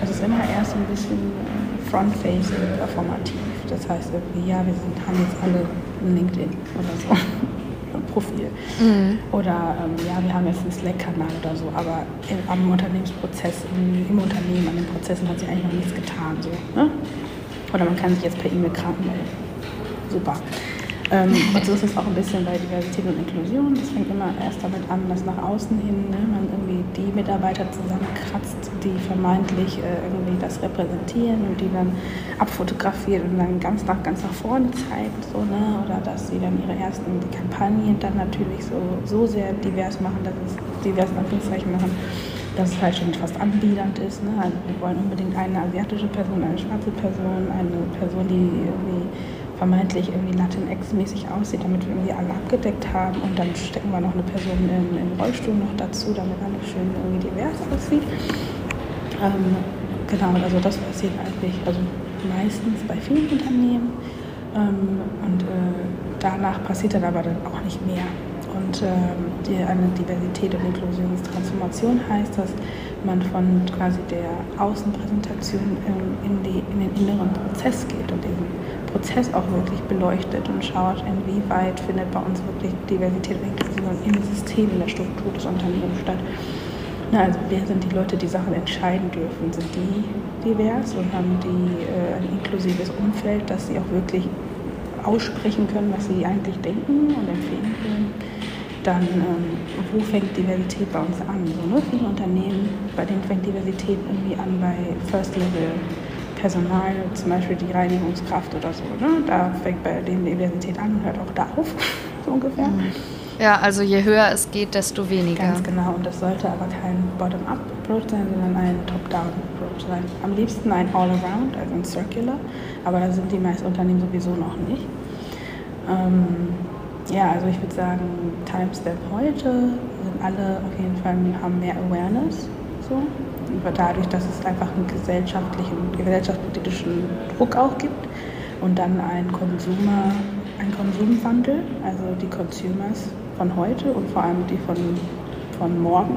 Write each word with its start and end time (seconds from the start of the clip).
Das 0.00 0.10
ist 0.10 0.22
immer 0.22 0.42
erst 0.44 0.74
ein 0.74 0.84
bisschen 0.86 1.18
äh, 1.18 1.90
front-facing, 1.90 2.78
performativ. 2.78 3.40
Das 3.68 3.88
heißt 3.88 4.10
irgendwie, 4.12 4.50
ja, 4.50 4.64
wir 4.66 4.74
sind, 4.74 4.94
haben 5.06 5.18
jetzt 5.18 5.36
alle 5.42 5.66
ein 6.04 6.16
LinkedIn 6.16 6.50
oder 6.74 6.94
so. 7.00 7.16
Profil. 8.12 8.50
Mhm. 8.80 9.18
Oder 9.32 9.76
ähm, 9.80 9.96
ja, 10.06 10.22
wir 10.22 10.32
haben 10.32 10.46
jetzt 10.46 10.60
einen 10.60 10.72
Slack-Kanal 10.72 11.28
oder 11.40 11.56
so, 11.56 11.72
aber 11.74 12.04
im, 12.28 12.38
am 12.48 12.70
Unternehmensprozess, 12.70 13.64
im, 13.74 14.06
im, 14.08 14.18
Unternehmen, 14.18 14.68
an 14.68 14.76
den 14.76 14.86
Prozessen 14.86 15.28
hat 15.28 15.38
sich 15.38 15.48
eigentlich 15.48 15.64
noch 15.64 15.72
nichts 15.72 15.94
getan. 15.94 16.36
So, 16.40 16.50
ne? 16.76 16.90
Oder 17.72 17.84
man 17.84 17.96
kann 17.96 18.14
sich 18.14 18.24
jetzt 18.24 18.38
per 18.38 18.50
E-Mail 18.50 18.70
krank 18.70 18.98
melden. 19.00 19.28
Super. 20.10 20.34
Ähm, 21.10 21.30
und 21.54 21.64
so 21.64 21.72
ist 21.72 21.84
es 21.84 21.96
auch 21.96 22.06
ein 22.06 22.14
bisschen 22.14 22.44
bei 22.44 22.56
Diversität 22.56 23.04
und 23.06 23.18
Inklusion. 23.18 23.74
Das 23.74 23.90
fängt 23.90 24.10
immer 24.10 24.32
erst 24.42 24.62
damit 24.62 24.80
an, 24.88 25.08
dass 25.08 25.24
nach 25.24 25.42
außen 25.42 25.78
hin 25.78 26.10
ne, 26.10 26.16
man 26.16 26.48
irgendwie 26.50 26.84
die 26.96 27.12
Mitarbeiter 27.12 27.66
zusammenkratzt, 27.70 28.70
die 28.82 28.98
vermeintlich 29.06 29.78
äh, 29.78 30.00
irgendwie 30.04 30.40
das 30.40 30.60
repräsentieren 30.62 31.44
und 31.48 31.60
die 31.60 31.70
dann 31.72 31.92
abfotografiert 32.38 33.24
und 33.24 33.38
dann 33.38 33.60
ganz 33.60 33.84
nach, 33.84 34.02
ganz 34.02 34.22
nach 34.22 34.32
vorne 34.32 34.70
zeigt. 34.70 35.24
So, 35.32 35.38
ne? 35.44 35.84
Oder 35.84 36.00
dass 36.04 36.28
sie 36.28 36.38
dann 36.40 36.58
ihre 36.62 36.78
ersten 36.78 37.20
Kampagnen 37.30 37.98
dann 38.00 38.16
natürlich 38.16 38.64
so, 38.64 38.80
so 39.04 39.26
sehr 39.26 39.52
divers 39.52 40.00
machen, 40.00 40.18
dass 40.24 40.34
es 40.46 40.56
divers 40.82 41.10
in 41.10 41.18
Anführungszeichen 41.18 41.72
machen 41.72 41.90
dass 42.56 42.70
es 42.70 42.82
halt 42.82 42.96
schon 42.96 43.12
fast 43.14 43.40
anbiedernd 43.40 43.98
ist. 43.98 44.22
Ne? 44.22 44.30
Also 44.38 44.56
wir 44.66 44.80
wollen 44.80 44.96
unbedingt 44.98 45.36
eine 45.36 45.60
asiatische 45.60 46.06
Person, 46.08 46.42
eine 46.44 46.58
schwarze 46.58 46.90
Person, 46.90 47.48
eine 47.50 47.76
Person, 47.98 48.28
die 48.28 48.68
irgendwie 48.68 49.08
vermeintlich 49.56 50.08
irgendwie 50.08 50.36
Latinx-mäßig 50.36 51.30
aussieht, 51.30 51.62
damit 51.62 51.86
wir 51.86 51.94
irgendwie 51.94 52.12
alle 52.12 52.30
abgedeckt 52.30 52.92
haben. 52.92 53.20
Und 53.22 53.38
dann 53.38 53.54
stecken 53.54 53.90
wir 53.92 54.00
noch 54.00 54.12
eine 54.12 54.24
Person 54.24 54.58
in, 54.58 54.98
im 54.98 55.20
Rollstuhl 55.20 55.54
noch 55.54 55.72
dazu, 55.76 56.12
damit 56.12 56.36
alles 56.42 56.66
schön 56.68 56.90
irgendwie 56.92 57.28
divers 57.28 57.56
aussieht. 57.72 58.02
Ähm, 59.22 59.56
genau, 60.08 60.34
also 60.42 60.58
das 60.60 60.76
passiert 60.76 61.12
eigentlich 61.24 61.54
also 61.64 61.78
meistens 62.36 62.82
bei 62.88 62.96
vielen 62.96 63.28
Unternehmen. 63.28 63.92
Ähm, 64.54 65.00
und 65.24 65.42
äh, 65.42 65.46
danach 66.18 66.62
passiert 66.64 66.94
dann 66.94 67.04
aber 67.04 67.22
dann 67.22 67.36
auch 67.46 67.62
nicht 67.64 67.84
mehr. 67.86 68.04
Und 68.54 68.82
ähm, 68.82 69.32
die, 69.46 69.56
eine 69.56 69.88
Diversität 69.98 70.54
und 70.54 70.66
Inklusionstransformation 70.66 72.00
heißt, 72.08 72.36
dass 72.38 72.50
man 73.04 73.20
von 73.22 73.62
quasi 73.76 73.98
der 74.10 74.30
Außenpräsentation 74.62 75.76
in, 75.86 76.30
in, 76.30 76.42
die, 76.42 76.62
in 76.72 76.80
den 76.80 76.94
inneren 76.96 77.30
Prozess 77.32 77.86
geht 77.88 78.10
und 78.12 78.22
diesen 78.22 78.46
Prozess 78.92 79.32
auch 79.34 79.48
wirklich 79.50 79.80
beleuchtet 79.82 80.48
und 80.48 80.64
schaut, 80.64 81.02
inwieweit 81.06 81.80
findet 81.80 82.10
bei 82.12 82.20
uns 82.20 82.42
wirklich 82.44 82.72
Diversität 82.88 83.36
und 83.40 83.48
Inklusion 83.48 83.96
im 84.04 84.22
System, 84.34 84.70
in 84.70 84.80
der 84.80 84.88
Struktur 84.88 85.32
des 85.32 85.46
Unternehmens 85.46 86.00
statt. 86.00 86.18
Na, 87.10 87.24
also 87.24 87.38
wer 87.48 87.66
sind 87.66 87.84
die 87.84 87.94
Leute, 87.94 88.16
die 88.16 88.26
Sachen 88.26 88.54
entscheiden 88.54 89.10
dürfen? 89.10 89.52
Sind 89.52 89.68
die 89.74 90.48
divers 90.48 90.94
und 90.94 91.12
haben 91.12 91.38
die 91.42 91.84
äh, 91.84 92.16
ein 92.16 92.38
inklusives 92.38 92.90
Umfeld, 92.98 93.48
dass 93.50 93.66
sie 93.66 93.78
auch 93.78 93.90
wirklich 93.90 94.26
aussprechen 95.04 95.66
können, 95.68 95.92
was 95.94 96.06
sie 96.06 96.24
eigentlich 96.24 96.56
denken 96.58 97.08
und 97.08 97.28
empfehlen 97.28 97.74
können? 97.82 98.14
Dann, 98.82 99.02
ähm, 99.02 99.58
wo 99.92 100.00
fängt 100.00 100.36
Diversität 100.36 100.92
bei 100.92 100.98
uns 100.98 101.20
an? 101.20 101.46
So, 101.46 101.74
ne? 101.74 101.80
Viele 101.90 102.08
Unternehmen, 102.08 102.68
bei 102.96 103.04
denen 103.04 103.22
fängt 103.22 103.46
Diversität 103.46 103.98
irgendwie 104.08 104.36
an 104.36 104.60
bei 104.60 104.76
First 105.10 105.36
Level 105.36 105.70
Personal, 106.40 106.92
zum 107.14 107.30
Beispiel 107.30 107.54
die 107.54 107.70
Reinigungskraft 107.70 108.52
oder 108.54 108.72
so. 108.72 108.82
Ne? 109.00 109.22
Da 109.26 109.52
fängt 109.62 109.84
bei 109.84 110.00
denen 110.00 110.24
Diversität 110.24 110.76
an 110.78 110.96
und 110.96 111.04
hört 111.04 111.16
auch 111.18 111.32
da 111.34 111.46
auf, 111.56 111.68
so 112.26 112.32
ungefähr. 112.32 112.66
Mhm. 112.66 112.90
Ja, 113.38 113.58
also 113.60 113.82
je 113.82 114.02
höher 114.04 114.28
es 114.32 114.50
geht, 114.50 114.74
desto 114.74 115.08
weniger. 115.08 115.42
Ganz 115.42 115.62
genau. 115.62 115.94
Und 115.94 116.04
das 116.04 116.20
sollte 116.20 116.48
aber 116.48 116.66
kein 116.66 117.02
Bottom-up-Approach 117.18 118.02
sein, 118.08 118.26
sondern 118.30 118.56
ein 118.56 118.76
Top-down-Approach 118.86 119.86
sein. 119.88 120.04
Am 120.22 120.36
liebsten 120.36 120.70
ein 120.70 120.88
All-around, 120.94 121.56
also 121.56 121.74
ein 121.74 121.84
Circular. 121.84 122.36
Aber 122.84 123.00
da 123.00 123.10
sind 123.10 123.30
die 123.32 123.38
meisten 123.38 123.66
Unternehmen 123.66 124.00
sowieso 124.00 124.30
noch 124.30 124.56
nicht. 124.68 124.82
Ähm, 125.88 126.48
ja, 127.10 127.32
also 127.32 127.46
ich 127.48 127.60
würde 127.60 127.74
sagen, 127.74 128.00
Timestep 128.44 128.96
heute 129.12 129.50
sind 129.50 130.22
alle 130.22 130.58
auf 130.58 130.78
jeden 130.78 130.96
Fall, 130.96 131.16
haben 131.42 131.60
mehr 131.60 131.74
Awareness. 131.88 132.48
So 132.88 133.02
dadurch, 133.74 134.06
dass 134.08 134.24
es 134.24 134.44
einfach 134.44 134.68
einen 134.74 134.86
gesellschaftlichen, 134.86 135.76
gesellschaftspolitischen 135.96 137.04
Druck 137.36 137.56
auch 137.56 137.76
gibt 137.78 138.08
und 138.60 138.78
dann 138.78 139.00
ein 139.00 139.30
Konsumer, 139.32 140.12
ein 140.58 140.72
Konsumwandel, 140.76 141.62
also 141.84 142.02
die 142.20 142.26
Consumers 142.26 143.08
von 143.36 143.54
heute 143.56 143.92
und 143.92 144.08
vor 144.10 144.22
allem 144.22 144.46
die 144.48 144.58
von, 144.58 144.76
von 145.58 145.82
morgen, 145.82 146.16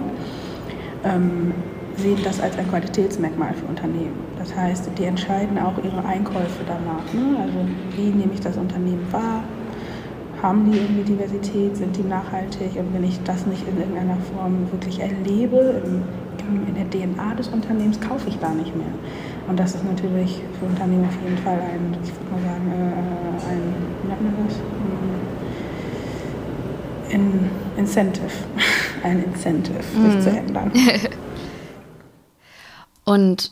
ähm, 1.03 1.53
sehen 1.97 2.19
das 2.23 2.41
als 2.41 2.57
ein 2.57 2.67
Qualitätsmerkmal 2.69 3.53
für 3.53 3.65
Unternehmen. 3.65 4.15
Das 4.37 4.55
heißt, 4.55 4.89
die 4.97 5.05
entscheiden 5.05 5.57
auch 5.57 5.77
ihre 5.83 6.03
Einkäufe 6.05 6.63
danach. 6.67 7.13
Ne? 7.13 7.39
Also 7.41 7.59
wie 7.95 8.09
nehme 8.09 8.33
ich 8.33 8.41
das 8.41 8.57
Unternehmen 8.57 9.07
wahr? 9.11 9.43
Haben 10.45 10.71
die 10.71 10.77
irgendwie 10.77 11.03
Diversität? 11.03 11.75
Sind 11.75 11.97
die 11.97 12.03
nachhaltig? 12.03 12.75
Und 12.75 12.93
wenn 12.93 13.03
ich 13.03 13.19
das 13.23 13.47
nicht 13.47 13.67
in 13.67 13.77
irgendeiner 13.77 14.17
Form 14.31 14.71
wirklich 14.71 14.99
erlebe, 14.99 15.81
im 15.83 16.03
in 16.47 16.75
der 16.75 16.87
DNA 16.89 17.35
des 17.35 17.47
Unternehmens 17.47 17.99
kaufe 17.99 18.29
ich 18.29 18.37
da 18.37 18.49
nicht 18.49 18.75
mehr. 18.75 18.87
Und 19.47 19.59
das 19.59 19.75
ist 19.75 19.83
natürlich 19.83 20.41
für 20.59 20.65
Unternehmen 20.65 21.05
auf 21.05 21.15
jeden 21.23 21.37
Fall 21.39 21.59
ein, 21.59 21.97
ich 22.03 22.11
würde 22.13 22.31
mal 22.31 22.41
sagen, 22.43 22.71
äh, 22.71 22.75
ein, 23.49 23.73
wie 24.01 24.07
nennt 24.07 24.21
man 24.21 24.33
das? 24.47 24.55
In 27.09 27.49
Incentive. 27.77 28.31
ein 29.03 29.23
Incentive, 29.23 29.83
sich 29.83 30.15
mm. 30.15 30.21
zu 30.21 30.29
ändern. 30.29 30.71
Und 33.05 33.51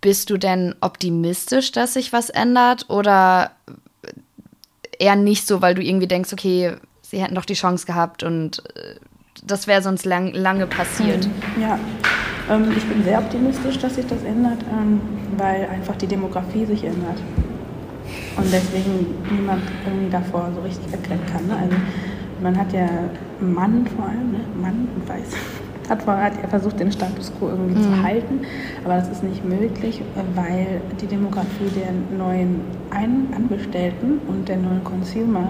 bist 0.00 0.30
du 0.30 0.36
denn 0.36 0.74
optimistisch, 0.80 1.72
dass 1.72 1.94
sich 1.94 2.12
was 2.12 2.30
ändert 2.30 2.88
oder 2.90 3.50
eher 4.98 5.16
nicht 5.16 5.46
so, 5.46 5.62
weil 5.62 5.74
du 5.74 5.82
irgendwie 5.82 6.06
denkst, 6.06 6.32
okay, 6.32 6.74
sie 7.02 7.22
hätten 7.22 7.34
doch 7.34 7.44
die 7.44 7.54
Chance 7.54 7.86
gehabt 7.86 8.22
und 8.22 8.62
äh, 8.76 8.96
das 9.46 9.66
wäre 9.66 9.82
sonst 9.82 10.04
lang, 10.04 10.32
lange 10.32 10.66
passiert. 10.66 11.26
Mhm. 11.26 11.62
Ja, 11.62 11.78
ähm, 12.50 12.72
ich 12.76 12.84
bin 12.84 13.04
sehr 13.04 13.18
optimistisch, 13.18 13.78
dass 13.78 13.96
sich 13.96 14.06
das 14.06 14.22
ändert, 14.22 14.58
ähm, 14.70 15.00
weil 15.36 15.66
einfach 15.68 15.96
die 15.96 16.06
Demografie 16.06 16.64
sich 16.66 16.84
ändert. 16.84 17.18
Und 18.36 18.52
deswegen 18.52 19.14
niemand 19.30 19.62
irgendwie 19.86 20.10
davor 20.10 20.50
so 20.54 20.60
richtig 20.60 20.92
erkennen 20.92 21.22
kann. 21.32 21.46
Ne? 21.46 21.56
Also 21.56 21.76
man 22.42 22.58
hat 22.58 22.72
ja 22.72 22.88
Mann 23.40 23.86
vor 23.96 24.06
allem, 24.06 24.32
ne? 24.32 24.40
Mann 24.60 24.88
und 24.94 25.08
Weiß, 25.08 25.30
hat, 25.88 26.06
hat 26.06 26.32
er 26.42 26.48
versucht, 26.48 26.80
den 26.80 26.90
Status 26.92 27.32
quo 27.38 27.48
irgendwie 27.48 27.78
mhm. 27.78 27.82
zu 27.82 28.02
halten, 28.02 28.40
aber 28.84 28.94
das 28.96 29.08
ist 29.08 29.22
nicht 29.22 29.44
möglich, 29.44 30.02
weil 30.34 30.80
die 31.00 31.06
Demografie 31.06 31.70
der 31.74 31.92
neuen 32.16 32.60
Ein 32.90 33.28
Angestellten 33.34 34.20
und 34.28 34.48
der 34.48 34.56
neuen 34.56 34.82
Consumer 34.84 35.48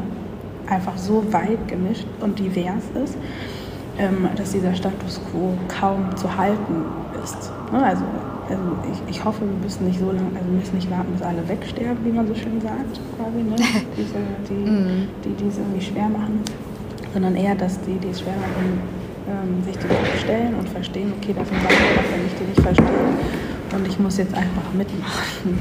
einfach 0.66 0.97
so 0.97 1.24
weit 1.32 1.68
gemischt 1.68 2.07
und 2.20 2.39
divers 2.39 2.85
ist, 3.03 3.16
ähm, 3.99 4.28
dass 4.37 4.53
dieser 4.53 4.74
Status 4.74 5.20
quo 5.30 5.55
kaum 5.68 6.16
zu 6.16 6.37
halten 6.37 6.85
ist. 7.22 7.53
Ne, 7.72 7.85
also, 7.85 8.05
also 8.49 8.62
ich, 8.93 9.16
ich 9.16 9.24
hoffe, 9.24 9.43
wir 9.43 9.62
müssen 9.62 9.87
nicht 9.87 9.99
so 9.99 10.07
lange, 10.07 10.28
also 10.35 10.47
wir 10.47 10.59
müssen 10.59 10.74
nicht 10.74 10.91
warten, 10.91 11.12
bis 11.12 11.22
alle 11.22 11.47
wegsterben, 11.49 12.05
wie 12.05 12.12
man 12.12 12.26
so 12.26 12.35
schön 12.35 12.61
sagt, 12.61 13.01
quasi, 13.16 13.43
ne? 13.43 13.57
Diese, 13.97 14.14
die, 14.49 14.70
mm. 14.70 15.09
die, 15.24 15.35
die 15.43 15.49
es 15.49 15.59
irgendwie 15.59 15.80
schwer 15.80 16.09
machen, 16.09 16.41
sondern 17.12 17.37
eher, 17.37 17.55
dass 17.55 17.80
die, 17.82 17.95
die 17.99 18.09
es 18.09 18.20
schwer 18.20 18.35
machen, 18.35 18.80
ähm, 19.29 19.62
sich 19.64 19.77
die 19.77 19.87
Frage 19.87 20.18
stellen 20.18 20.55
und 20.55 20.68
verstehen, 20.68 21.12
okay, 21.18 21.35
das 21.37 21.49
sind 21.49 21.61
Sachen, 21.62 21.97
davon 21.97 22.20
ich 22.27 22.35
die 22.39 22.45
nicht 22.45 22.61
verstehe 22.61 23.75
und 23.75 23.89
ich 23.89 23.99
muss 23.99 24.18
jetzt 24.18 24.35
einfach 24.35 24.72
mitmachen. 24.72 25.59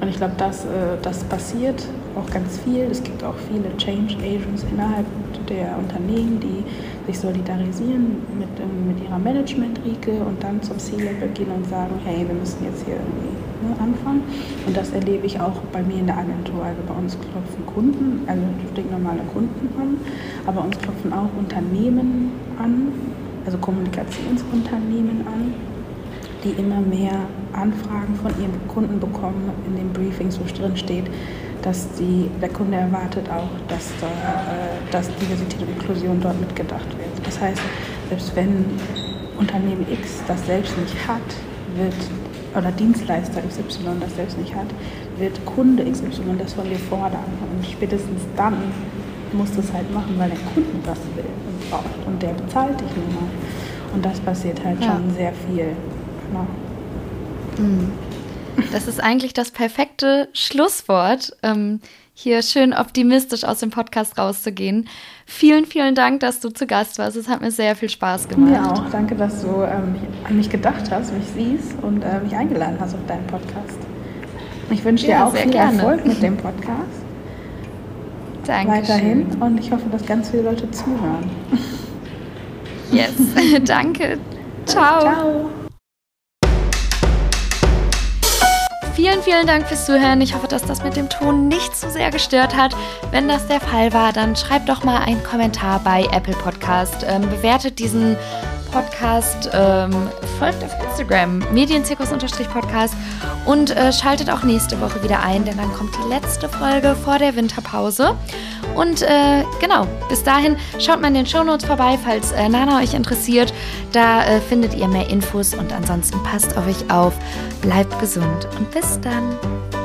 Und 0.00 0.08
ich 0.08 0.16
glaube, 0.16 0.34
das, 0.36 0.64
äh, 0.64 0.98
das 1.00 1.22
passiert 1.24 1.86
auch 2.16 2.28
ganz 2.28 2.58
viel. 2.58 2.84
Es 2.90 3.02
gibt 3.02 3.22
auch 3.22 3.36
viele 3.48 3.76
Change 3.76 4.16
Agents 4.16 4.64
innerhalb 4.70 5.06
der 5.48 5.76
Unternehmen, 5.78 6.40
die 6.40 6.64
sich 7.06 7.20
solidarisieren 7.20 8.16
mit, 8.38 8.48
ähm, 8.58 8.88
mit 8.88 9.04
ihrer 9.04 9.18
Management-Riege 9.18 10.12
und 10.24 10.42
dann 10.42 10.60
zum 10.62 10.78
C-Level 10.78 11.28
gehen 11.34 11.50
und 11.54 11.68
sagen, 11.68 11.94
hey, 12.04 12.26
wir 12.26 12.34
müssen 12.34 12.64
jetzt 12.64 12.84
hier 12.84 12.94
irgendwie 12.94 13.51
ne, 13.62 13.74
anfangen. 13.80 14.22
Und 14.66 14.76
das 14.76 14.90
erlebe 14.90 15.26
ich 15.26 15.40
auch 15.40 15.60
bei 15.72 15.82
mir 15.82 15.96
in 15.96 16.06
der 16.06 16.18
Agentur. 16.18 16.64
Also 16.64 16.82
bei 16.86 16.94
uns 16.94 17.16
klopfen 17.18 17.66
Kunden, 17.66 18.22
also 18.26 18.42
stinknormale 18.72 19.22
Kunden 19.32 19.68
an, 19.78 19.96
aber 20.46 20.64
uns 20.64 20.78
klopfen 20.78 21.12
auch 21.12 21.30
Unternehmen 21.38 22.32
an, 22.58 22.92
also 23.44 23.58
Kommunikationsunternehmen 23.58 25.26
an, 25.26 25.54
die 26.44 26.50
immer 26.50 26.80
mehr 26.80 27.26
Anfragen 27.52 28.14
von 28.16 28.32
ihren 28.40 28.66
Kunden 28.68 28.98
bekommen 28.98 29.50
in 29.66 29.76
den 29.76 29.92
Briefings, 29.92 30.38
wo 30.40 30.44
drin 30.44 30.76
steht, 30.76 31.04
dass 31.62 31.88
die, 31.92 32.28
der 32.40 32.48
Kunde 32.48 32.76
erwartet 32.76 33.28
auch, 33.30 33.48
dass, 33.68 33.90
da, 34.00 34.06
äh, 34.06 34.90
dass 34.90 35.08
Diversität 35.16 35.62
und 35.62 35.70
Inklusion 35.70 36.20
dort 36.20 36.38
mitgedacht 36.40 36.88
wird. 36.98 37.26
Das 37.26 37.40
heißt, 37.40 37.60
selbst 38.08 38.34
wenn 38.34 38.64
Unternehmen 39.38 39.86
X 39.90 40.22
das 40.26 40.44
selbst 40.46 40.76
nicht 40.78 40.96
hat, 41.06 41.20
wird 41.76 41.94
oder 42.56 42.70
Dienstleister 42.72 43.40
XY 43.42 44.00
das 44.00 44.14
selbst 44.14 44.38
nicht 44.38 44.54
hat, 44.54 44.66
wird 45.18 45.44
Kunde 45.44 45.84
XY 45.84 46.36
das 46.38 46.54
von 46.54 46.68
dir 46.68 46.78
fordern. 46.78 47.24
Und 47.40 47.66
spätestens 47.66 48.22
dann 48.36 48.56
musst 49.32 49.56
du 49.56 49.60
es 49.60 49.72
halt 49.72 49.92
machen, 49.92 50.14
weil 50.18 50.30
der 50.30 50.38
Kunde 50.54 50.70
das 50.84 50.98
will 51.14 51.24
und 51.24 51.70
braucht. 51.70 52.06
Und 52.06 52.22
der 52.22 52.30
bezahlt 52.30 52.80
dich 52.80 52.90
nun 52.96 53.14
mal. 53.14 53.30
Und 53.94 54.04
das 54.04 54.20
passiert 54.20 54.62
halt 54.64 54.82
ja. 54.82 54.92
schon 54.92 55.14
sehr 55.14 55.32
viel. 55.32 55.68
Genau. 56.28 56.46
Mhm. 57.58 57.92
Das 58.72 58.86
ist 58.86 59.02
eigentlich 59.02 59.32
das 59.32 59.50
perfekte 59.50 60.28
Schlusswort, 60.34 61.36
ähm, 61.42 61.80
hier 62.14 62.42
schön 62.42 62.72
optimistisch 62.72 63.44
aus 63.44 63.60
dem 63.60 63.70
Podcast 63.70 64.18
rauszugehen. 64.18 64.88
Vielen, 65.26 65.64
vielen 65.64 65.94
Dank, 65.94 66.20
dass 66.20 66.40
du 66.40 66.50
zu 66.50 66.66
Gast 66.66 66.98
warst. 66.98 67.16
Es 67.16 67.28
hat 67.28 67.40
mir 67.40 67.50
sehr 67.50 67.74
viel 67.74 67.88
Spaß 67.88 68.28
gemacht. 68.28 68.50
Mir 68.50 68.70
auch. 68.70 68.90
Danke, 68.90 69.14
dass 69.14 69.42
du 69.42 69.62
ähm, 69.62 69.96
an 70.24 70.36
mich 70.36 70.50
gedacht 70.50 70.90
hast, 70.90 71.12
mich 71.12 71.26
siehst 71.34 71.74
und 71.82 72.02
äh, 72.02 72.20
mich 72.20 72.34
eingeladen 72.34 72.76
hast 72.78 72.94
auf 72.94 73.06
deinen 73.06 73.26
Podcast. 73.26 73.78
Ich 74.70 74.84
wünsche 74.84 75.06
dir 75.06 75.12
ja, 75.12 75.26
auch 75.26 75.34
viel 75.34 75.50
gerne. 75.50 75.78
Erfolg 75.78 76.06
mit 76.06 76.22
dem 76.22 76.36
Podcast. 76.36 77.02
Danke. 78.44 78.72
Weiterhin 78.72 79.26
und 79.40 79.58
ich 79.58 79.70
hoffe, 79.70 79.88
dass 79.90 80.04
ganz 80.04 80.30
viele 80.30 80.42
Leute 80.42 80.70
zuhören. 80.70 81.30
Yes, 82.90 83.12
danke. 83.64 84.18
Ciao. 84.66 85.00
Ciao. 85.00 85.61
Vielen, 88.94 89.22
vielen 89.22 89.46
Dank 89.46 89.66
fürs 89.66 89.86
Zuhören. 89.86 90.20
Ich 90.20 90.34
hoffe, 90.34 90.48
dass 90.48 90.64
das 90.64 90.84
mit 90.84 90.96
dem 90.96 91.08
Ton 91.08 91.48
nicht 91.48 91.74
zu 91.74 91.90
sehr 91.90 92.10
gestört 92.10 92.54
hat. 92.54 92.76
Wenn 93.10 93.26
das 93.26 93.46
der 93.46 93.58
Fall 93.58 93.90
war, 93.94 94.12
dann 94.12 94.36
schreibt 94.36 94.68
doch 94.68 94.84
mal 94.84 94.98
einen 94.98 95.24
Kommentar 95.24 95.80
bei 95.80 96.04
Apple 96.12 96.34
Podcast. 96.34 97.06
Ähm, 97.08 97.22
bewertet 97.22 97.78
diesen 97.78 98.18
Podcast, 98.72 99.50
ähm, 99.52 99.92
folgt 100.38 100.64
auf 100.64 100.72
Instagram, 100.84 101.40
Medienzirkus-Podcast 101.52 102.94
und 103.44 103.70
äh, 103.70 103.92
schaltet 103.92 104.30
auch 104.30 104.42
nächste 104.42 104.80
Woche 104.80 105.02
wieder 105.02 105.22
ein, 105.22 105.44
denn 105.44 105.56
dann 105.56 105.72
kommt 105.72 105.94
die 105.96 106.08
letzte 106.08 106.48
Folge 106.48 106.96
vor 107.04 107.18
der 107.18 107.36
Winterpause. 107.36 108.16
Und 108.74 109.02
äh, 109.02 109.44
genau, 109.60 109.86
bis 110.08 110.24
dahin 110.24 110.56
schaut 110.78 111.00
mal 111.00 111.08
in 111.08 111.14
den 111.14 111.26
Shownotes 111.26 111.66
vorbei, 111.66 111.98
falls 112.02 112.32
äh, 112.32 112.48
Nana 112.48 112.80
euch 112.80 112.94
interessiert. 112.94 113.52
Da 113.92 114.24
äh, 114.24 114.40
findet 114.40 114.74
ihr 114.74 114.88
mehr 114.88 115.08
Infos 115.10 115.54
und 115.54 115.72
ansonsten 115.72 116.22
passt 116.22 116.56
auf 116.56 116.66
euch 116.66 116.90
auf, 116.90 117.14
bleibt 117.60 117.98
gesund 118.00 118.48
und 118.58 118.70
bis 118.70 118.98
dann. 119.00 119.81